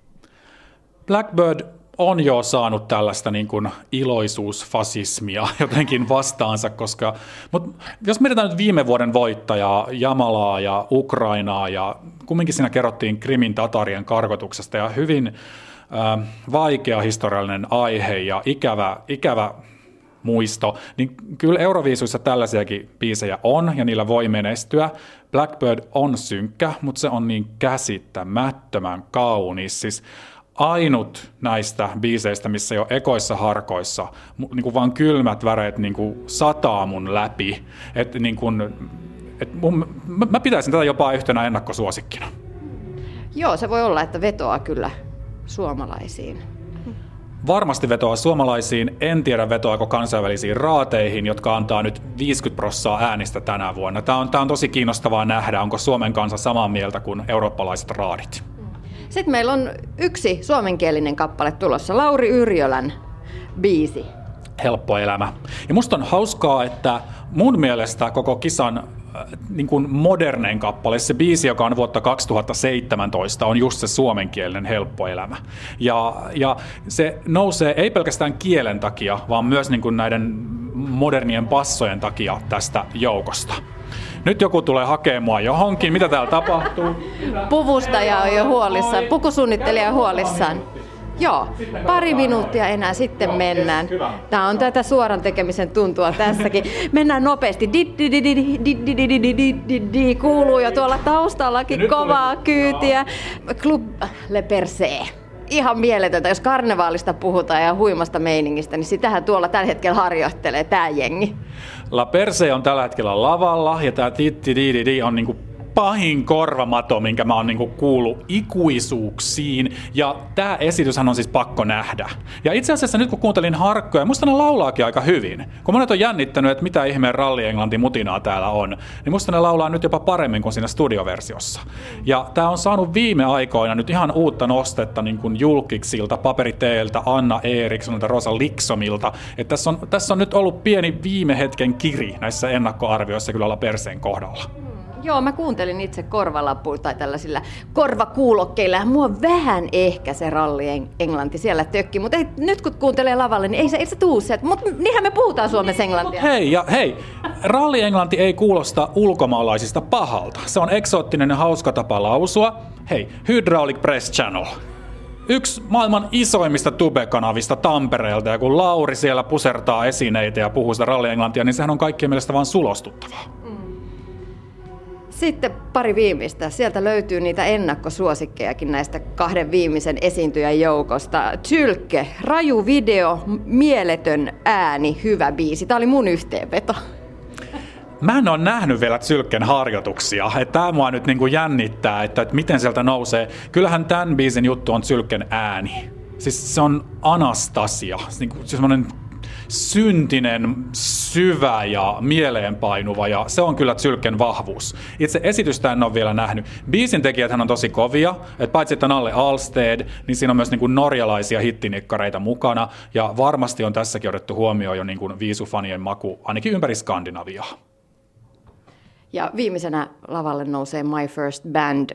Blackbird 1.08 1.81
on 1.98 2.26
jo 2.26 2.44
saanut 2.44 2.88
tällaista 2.88 3.32
niin 3.32 3.48
kuin 3.48 3.70
iloisuusfasismia 3.92 5.48
jotenkin 5.60 6.10
vastaansa, 6.10 6.70
koska, 6.70 7.14
mutta 7.52 7.84
jos 8.08 8.20
mietitään 8.20 8.50
nyt 8.50 8.58
viime 8.58 8.86
vuoden 8.86 9.14
voittajaa, 9.14 9.88
Jamalaa 9.92 10.60
ja 10.60 10.88
Ukrainaa, 10.92 11.70
ja 11.70 11.96
kumminkin 12.26 12.54
siinä 12.54 12.70
kerrottiin 12.70 13.20
Krimin 13.20 13.56
tatarien 13.56 14.06
karkotuksesta, 14.06 14.78
ja 14.78 14.90
hyvin 14.90 15.28
äh, 15.28 16.28
vaikea 16.52 17.02
historiallinen 17.02 17.68
aihe 17.70 18.18
ja 18.18 18.42
ikävä, 18.46 18.98
ikävä 19.08 19.54
muisto, 20.24 20.78
niin 20.98 21.16
kyllä 21.38 21.60
Euroviisuissa 21.60 22.20
tällaisiakin 22.20 22.90
biisejä 23.00 23.38
on 23.44 23.74
ja 23.76 23.86
niillä 23.86 24.08
voi 24.08 24.28
menestyä. 24.28 24.90
Blackbird 25.32 25.80
on 25.92 26.18
synkkä, 26.18 26.74
mutta 26.82 27.02
se 27.02 27.10
on 27.10 27.28
niin 27.28 27.48
käsittämättömän 27.60 29.04
kaunis. 29.12 29.82
Siis 29.82 30.04
ainut 30.62 31.32
näistä 31.42 31.90
biiseistä, 32.00 32.50
missä 32.50 32.76
jo 32.76 32.88
ekoissa 32.90 33.36
harkoissa 33.36 34.08
niin 34.38 34.64
kuin 34.64 34.74
vaan 34.74 34.92
kylmät 34.92 35.46
väreet 35.46 35.78
niin 35.78 35.94
kuin 35.94 36.24
sataa 36.28 36.86
mun 36.86 37.14
läpi. 37.14 37.64
Et 37.96 38.14
niin 38.16 38.36
kuin, 38.36 38.74
et 39.42 39.54
mun, 39.54 39.96
mä 40.30 40.40
pitäisin 40.40 40.72
tätä 40.72 40.84
jopa 40.84 41.14
yhtenä 41.14 41.48
ennakkosuosikkina. 41.48 42.28
Joo, 43.36 43.58
se 43.58 43.70
voi 43.70 43.84
olla, 43.84 44.02
että 44.02 44.22
vetoaa 44.22 44.60
kyllä 44.60 44.92
suomalaisiin. 45.46 46.42
Varmasti 47.48 47.90
vetoaa 47.90 48.16
suomalaisiin, 48.16 48.98
en 49.02 49.24
tiedä 49.24 49.50
vetoako 49.50 49.88
kansainvälisiin 49.88 50.58
raateihin, 50.58 51.26
jotka 51.26 51.56
antaa 51.56 51.84
nyt 51.84 52.02
50 52.18 52.56
prosenttia 52.56 53.08
äänistä 53.08 53.42
tänä 53.42 53.76
vuonna. 53.76 54.02
Tämä 54.02 54.18
on, 54.18 54.30
tämä 54.30 54.42
on 54.42 54.48
tosi 54.48 54.70
kiinnostavaa 54.70 55.26
nähdä, 55.26 55.62
onko 55.62 55.78
Suomen 55.78 56.14
kansa 56.14 56.38
samaa 56.38 56.68
mieltä 56.68 57.00
kuin 57.00 57.24
eurooppalaiset 57.28 57.92
raadit. 57.92 58.44
Sitten 59.12 59.32
meillä 59.32 59.54
on 59.54 59.70
yksi 59.98 60.40
suomenkielinen 60.44 61.16
kappale 61.16 61.52
tulossa, 61.52 61.98
Lauri 61.98 62.30
Yrjölän 62.30 62.94
biisi. 63.62 64.06
Helppo 64.64 64.98
elämä. 64.98 65.34
Ja 65.68 65.74
musta 65.74 65.96
on 65.96 66.04
hauskaa, 66.04 66.64
että 66.64 67.02
mun 67.32 67.60
mielestä 67.60 68.12
koko 68.12 68.36
kisan 68.36 68.78
äh, 68.78 69.26
niin 69.50 69.68
kuin 69.68 69.90
modernein 69.90 70.60
kappale, 70.60 71.00
se 71.00 71.14
biisi, 71.14 71.48
joka 71.48 71.66
on 71.66 71.76
vuotta 71.76 72.02
2017, 72.02 73.46
on 73.46 73.58
just 73.58 73.80
se 73.80 73.88
suomenkielinen 73.88 74.66
helppo 74.66 75.08
elämä. 75.08 75.38
Ja, 75.80 76.16
ja 76.36 76.56
se 76.88 77.18
nousee 77.28 77.74
ei 77.78 77.92
pelkästään 77.92 78.34
kielen 78.34 78.80
takia, 78.80 79.20
vaan 79.30 79.46
myös 79.46 79.70
niin 79.70 79.82
kuin 79.82 79.98
näiden 79.98 80.22
modernien 80.74 81.48
passojen 81.48 82.00
takia 82.00 82.42
tästä 82.50 82.86
joukosta. 82.94 83.54
Nyt 84.26 84.42
joku 84.42 84.62
tulee 84.62 84.86
hakemaan 84.86 85.44
johonkin. 85.44 85.94
Mitä 85.94 86.10
täällä 86.10 86.30
tapahtuu? 86.30 86.96
Puvustaja 87.50 88.18
on 88.18 88.36
jo 88.36 88.46
huolissaan. 88.46 89.04
Pukusuunnittelija 89.04 89.88
on 89.88 89.94
huolissaan. 89.94 90.64
Joo, 91.20 91.48
pari 91.86 92.14
minuuttia 92.14 92.68
enää 92.68 92.94
sitten 92.94 93.34
mennään. 93.34 93.90
Tämä 94.30 94.48
on 94.48 94.58
tätä 94.58 94.84
suoran 94.84 95.22
tekemisen 95.22 95.70
tuntua 95.70 96.12
tässäkin. 96.12 96.64
Mennään 96.92 97.24
nopeasti. 97.24 97.70
Kuuluu 100.22 100.60
jo 100.60 100.72
tuolla 100.72 100.98
taustallakin 101.06 101.90
kovaa 101.90 102.36
kyytiä. 102.36 103.06
Club 103.62 103.84
Le 104.30 104.42
Perse 104.42 105.02
ihan 105.52 105.80
mieletöntä. 105.80 106.30
Jos 106.30 106.40
karnevaalista 106.40 107.14
puhutaan 107.14 107.64
ja 107.64 107.74
huimasta 107.74 108.20
meiningistä, 108.20 108.78
niin 108.78 108.86
sitähän 108.86 109.24
tuolla 109.24 109.48
tällä 109.48 109.66
hetkellä 109.66 109.96
harjoittelee 109.96 110.64
tämä 110.64 110.90
jengi. 110.90 111.36
La 111.92 112.06
Perse 112.06 112.54
on 112.54 112.64
tällä 112.64 112.82
hetkellä 112.82 113.22
lavalla 113.22 113.84
ja 113.84 113.92
tämä 113.92 114.12
Titti 114.12 114.56
Di 114.56 115.02
on 115.02 115.16
niinku 115.16 115.36
pahin 115.76 116.26
korvamato, 116.26 117.00
minkä 117.00 117.24
mä 117.24 117.36
oon 117.36 117.48
niinku 117.48 117.68
kuullut 117.68 118.26
ikuisuuksiin. 118.28 119.76
Ja 119.94 120.16
tämä 120.36 120.56
esityshän 120.56 121.10
on 121.10 121.16
siis 121.16 121.28
pakko 121.28 121.64
nähdä. 121.64 122.10
Ja 122.44 122.54
itse 122.54 122.74
asiassa 122.74 122.98
nyt 122.98 123.10
kun 123.10 123.20
kuuntelin 123.20 123.56
harkkoja, 123.56 124.06
musta 124.06 124.26
ne 124.26 124.32
laulaakin 124.32 124.86
aika 124.86 125.02
hyvin. 125.02 125.46
Kun 125.64 125.76
monet 125.76 125.92
on 125.92 126.00
jännittänyt, 126.00 126.52
että 126.52 126.64
mitä 126.64 126.86
ihmeen 126.86 127.16
ralli 127.16 127.46
englanti 127.46 127.78
mutinaa 127.78 128.20
täällä 128.20 128.50
on, 128.50 128.70
niin 129.06 129.12
musta 129.12 129.32
ne 129.32 129.40
laulaa 129.40 129.70
nyt 129.70 129.84
jopa 129.84 130.00
paremmin 130.00 130.42
kuin 130.42 130.54
siinä 130.54 130.68
studioversiossa. 130.68 131.62
Ja 132.06 132.26
tämä 132.34 132.50
on 132.50 132.58
saanut 132.58 132.94
viime 132.94 133.26
aikoina 133.26 133.76
nyt 133.76 133.90
ihan 133.90 134.12
uutta 134.12 134.48
nostetta 134.48 135.02
niin 135.02 135.18
kuin 135.18 135.40
julkiksilta, 135.40 136.18
paperiteeltä, 136.18 137.02
Anna 137.06 137.40
Erikssonilta, 137.44 138.08
Rosa 138.08 138.38
Liksomilta. 138.38 139.14
Että 139.38 139.50
tässä 139.50 139.70
on, 139.70 139.80
tässä 139.90 140.14
on 140.14 140.18
nyt 140.18 140.34
ollut 140.34 140.64
pieni 140.64 140.98
viime 141.04 141.38
hetken 141.38 141.74
kiri 141.74 142.16
näissä 142.22 142.50
ennakkoarvioissa 142.50 143.32
kyllä 143.32 143.46
olla 143.46 143.58
perseen 143.58 144.00
kohdalla. 144.00 144.44
Joo, 145.04 145.22
mä 145.22 145.32
kuuntelin 145.32 145.82
itse 145.82 146.04
korvalappuilla 146.04 146.84
tai 146.84 146.96
tällaisilla 146.96 147.42
korvakuulokkeilla 147.74 148.86
mua 148.86 149.22
vähän 149.22 149.70
ehkä 149.72 150.14
se 150.14 150.30
ralli 150.30 150.84
englanti 151.00 151.38
siellä 151.38 151.66
tökki, 151.66 152.00
mutta 152.00 152.18
ei, 152.18 152.28
nyt 152.38 152.62
kun 152.62 152.74
kuuntelee 152.74 153.16
lavalle, 153.16 153.48
niin 153.48 153.62
ei 153.62 153.70
se, 153.70 153.78
ei 153.78 153.86
se 153.86 153.96
tuu 153.96 154.22
se, 154.22 154.40
mutta 154.42 154.66
niinhän 154.78 155.04
me 155.04 155.12
puhutaan 155.12 155.50
Suomessa 155.50 155.84
englantia. 155.84 156.22
Hei, 156.22 156.52
ja 156.52 156.66
hei, 156.72 156.98
ralli 157.44 157.82
englanti 157.82 158.18
ei 158.18 158.34
kuulosta 158.34 158.90
ulkomaalaisista 158.96 159.82
pahalta. 159.82 160.40
Se 160.46 160.60
on 160.60 160.70
eksoottinen 160.70 161.30
ja 161.30 161.36
hauska 161.36 161.72
tapa 161.74 162.04
lausua. 162.04 162.56
Hei, 162.90 163.10
Hydraulic 163.28 163.82
Press 163.82 164.12
Channel 164.12 164.46
yksi 165.30 165.64
maailman 165.70 166.08
isoimmista 166.12 166.72
tubekanavista 166.72 167.56
Tampereelta, 167.56 168.30
ja 168.30 168.40
kun 168.40 168.58
Lauri 168.58 168.96
siellä 168.96 169.24
pusertaa 169.24 169.86
esineitä 169.86 170.40
ja 170.40 170.50
puhuu 170.50 170.74
sitä 170.74 170.86
rallienglantia, 170.86 171.44
niin 171.44 171.54
sehän 171.54 171.70
on 171.70 171.78
kaikkien 171.78 172.10
mielestä 172.10 172.34
vaan 172.34 172.46
sulostuttavaa. 172.46 173.24
Sitten 175.22 175.52
pari 175.74 175.96
viimeistä. 175.96 176.50
Sieltä 176.50 176.84
löytyy 176.84 177.22
niitä 177.22 177.46
ennakkosuosikkejakin 177.46 178.72
näistä 178.72 179.00
kahden 179.00 179.52
viimeisen 179.52 179.98
esiintyjän 180.02 180.60
joukosta. 180.60 181.24
Tylkke, 181.50 182.08
raju 182.22 182.66
video, 182.66 183.24
mieletön 183.46 184.34
ääni, 184.46 184.98
hyvä 185.04 185.32
biisi. 185.32 185.66
Tämä 185.66 185.78
oli 185.78 185.86
mun 185.86 186.08
yhteenveto. 186.08 186.76
Mä 188.02 188.18
en 188.18 188.28
ole 188.28 188.38
nähnyt 188.38 188.80
vielä 188.80 189.00
Sylken 189.02 189.44
harjoituksia. 189.44 190.32
Tämä 190.52 190.72
mua 190.72 190.92
nyt 190.92 191.08
niinku 191.08 191.26
jännittää, 191.26 192.04
että, 192.04 192.26
miten 192.34 192.60
sieltä 192.60 192.84
nousee. 192.84 193.28
Kyllähän 193.52 193.86
tämän 193.86 194.18
biisin 194.18 194.46
juttu 194.46 194.74
on 194.74 194.84
Sylken 194.84 195.26
ääni. 195.30 195.90
Siis 196.18 196.56
se 196.56 196.62
on 196.62 196.86
Anastasia, 197.02 197.98
niinku 198.20 198.38
semmoinen 198.44 198.88
syntinen, 199.52 200.56
syvä 200.74 201.66
ja 201.66 201.98
mieleenpainuva 202.02 203.08
ja 203.08 203.26
se 203.28 203.42
on 203.42 203.56
kyllä 203.56 203.78
Sylken 203.78 204.20
vahvuus. 204.20 204.76
Itse 205.00 205.20
esitystä 205.24 205.72
en 205.72 205.84
ole 205.84 205.94
vielä 205.94 206.14
nähnyt. 206.14 206.46
Biisin 206.70 207.02
tekijät 207.02 207.32
on 207.32 207.48
tosi 207.48 207.70
kovia, 207.70 208.16
että 208.40 208.52
paitsi 208.52 208.74
että 208.74 208.86
on 208.86 208.92
alle 208.92 209.12
Alsted, 209.12 209.88
niin 210.08 210.16
siinä 210.16 210.32
on 210.32 210.36
myös 210.36 210.52
niin 210.52 210.60
kuin 210.60 210.76
norjalaisia 210.76 211.40
hittinikkareita 211.40 212.20
mukana 212.20 212.68
ja 212.94 213.14
varmasti 213.18 213.64
on 213.64 213.74
tässäkin 213.74 214.10
otettu 214.10 214.36
huomioon 214.36 214.78
jo 214.78 214.84
niin 214.84 215.00
kuin 215.00 215.20
viisufanien 215.20 215.82
maku, 215.82 216.20
ainakin 216.24 216.54
ympäri 216.54 216.76
Skandinaviaa. 216.76 217.54
Ja 219.14 219.32
viimeisenä 219.36 219.88
lavalle 220.08 220.46
nousee 220.46 220.84
My 220.84 221.08
First 221.08 221.44
Band 221.52 221.90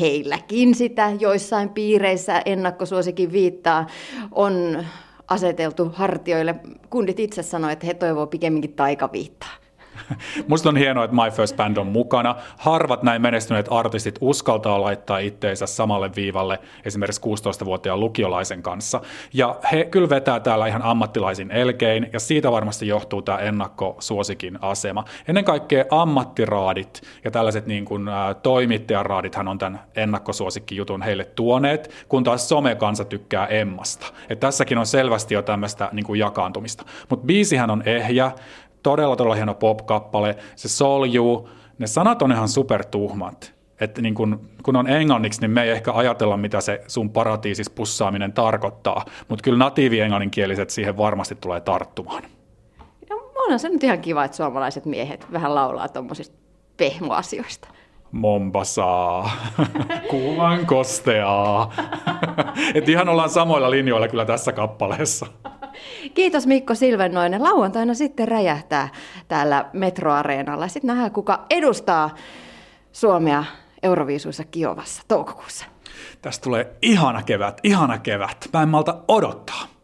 heilläkin 0.00 0.74
sitä 0.74 1.12
joissain 1.20 1.68
piireissä 1.68 2.42
ennakkosuosikin 2.44 3.32
viittaa, 3.32 3.86
on 4.32 4.84
aseteltu 5.30 5.90
hartioille. 5.94 6.54
Kundit 6.90 7.20
itse 7.20 7.42
sanoivat, 7.42 7.72
että 7.72 7.86
he 7.86 7.94
toivovat 7.94 8.30
pikemminkin 8.30 8.72
taikaviittaa. 8.72 9.59
Musta 10.48 10.68
on 10.68 10.76
hienoa, 10.76 11.04
että 11.04 11.16
My 11.16 11.30
First 11.30 11.56
Band 11.56 11.76
on 11.76 11.86
mukana. 11.86 12.36
Harvat 12.58 13.02
näin 13.02 13.22
menestyneet 13.22 13.66
artistit 13.70 14.18
uskaltaa 14.20 14.80
laittaa 14.80 15.18
itteensä 15.18 15.66
samalle 15.66 16.10
viivalle 16.16 16.58
esimerkiksi 16.84 17.20
16-vuotiaan 17.20 18.00
lukiolaisen 18.00 18.62
kanssa. 18.62 19.00
Ja 19.32 19.56
he 19.72 19.84
kyllä 19.84 20.08
vetää 20.08 20.40
täällä 20.40 20.66
ihan 20.66 20.82
ammattilaisin 20.82 21.50
elkein, 21.50 22.10
ja 22.12 22.20
siitä 22.20 22.52
varmasti 22.52 22.88
johtuu 22.88 23.22
tämä 23.22 23.38
ennakkosuosikin 23.38 24.58
asema. 24.62 25.04
Ennen 25.28 25.44
kaikkea 25.44 25.84
ammattiraadit 25.90 27.02
ja 27.24 27.30
tällaiset 27.30 27.66
niin 27.66 27.84
kuin, 27.84 28.08
ä, 28.08 28.34
toimittajaraadithan 28.34 29.48
on 29.48 29.58
tämän 29.58 29.80
ennakkosuosikkijutun 29.96 31.02
heille 31.02 31.24
tuoneet, 31.24 32.06
kun 32.08 32.24
taas 32.24 32.48
somekansa 32.48 33.04
tykkää 33.04 33.46
Emmasta. 33.46 34.06
Et 34.30 34.40
tässäkin 34.40 34.78
on 34.78 34.86
selvästi 34.86 35.34
jo 35.34 35.42
tämmöistä 35.42 35.88
niin 35.92 36.18
jakaantumista. 36.18 36.84
Mutta 37.08 37.26
biisihän 37.26 37.70
on 37.70 37.82
ehjä, 37.86 38.32
todella 38.82 39.16
todella 39.16 39.34
hieno 39.34 39.54
pop-kappale, 39.54 40.36
se 40.56 40.68
soljuu, 40.68 41.48
ne 41.78 41.86
sanat 41.86 42.22
on 42.22 42.32
ihan 42.32 42.48
supertuhmat. 42.48 43.54
Että 43.80 44.02
niin 44.02 44.14
kun, 44.14 44.50
kun 44.62 44.76
on 44.76 44.88
englanniksi, 44.88 45.40
niin 45.40 45.50
me 45.50 45.62
ei 45.62 45.70
ehkä 45.70 45.92
ajatella, 45.92 46.36
mitä 46.36 46.60
se 46.60 46.82
sun 46.86 47.10
paratiisis 47.10 47.70
pussaaminen 47.70 48.32
tarkoittaa, 48.32 49.04
mutta 49.28 49.42
kyllä 49.42 49.58
natiivi 49.58 50.00
englanninkieliset 50.00 50.70
siihen 50.70 50.96
varmasti 50.96 51.34
tulee 51.34 51.60
tarttumaan. 51.60 52.22
No, 53.10 53.32
onhan 53.36 53.58
se 53.58 53.68
nyt 53.68 53.84
ihan 53.84 54.00
kiva, 54.00 54.24
että 54.24 54.36
suomalaiset 54.36 54.84
miehet 54.84 55.26
vähän 55.32 55.54
laulaa 55.54 55.88
tuommoisista 55.88 56.36
pehmoasioista. 56.76 57.68
Mombasaa, 58.12 59.30
kuuman 60.10 60.66
kosteaa. 60.66 61.72
Et 62.74 62.88
ihan 62.88 63.08
ollaan 63.08 63.30
samoilla 63.30 63.70
linjoilla 63.70 64.08
kyllä 64.08 64.24
tässä 64.24 64.52
kappaleessa. 64.52 65.26
Kiitos 66.14 66.46
Mikko 66.46 66.74
Silvennoinen. 66.74 67.42
Lauantaina 67.42 67.94
sitten 67.94 68.28
räjähtää 68.28 68.88
täällä 69.28 69.64
Metroareenalla. 69.72 70.68
Sitten 70.68 70.88
nähdään, 70.88 71.10
kuka 71.10 71.46
edustaa 71.50 72.14
Suomea 72.92 73.44
Euroviisuissa 73.82 74.44
Kiovassa 74.44 75.02
toukokuussa. 75.08 75.64
Tästä 76.22 76.44
tulee 76.44 76.76
ihana 76.82 77.22
kevät, 77.22 77.60
ihana 77.64 77.98
kevät. 77.98 78.48
Mä 78.52 78.62
en 78.62 78.68
malta 78.68 78.98
odottaa. 79.08 79.79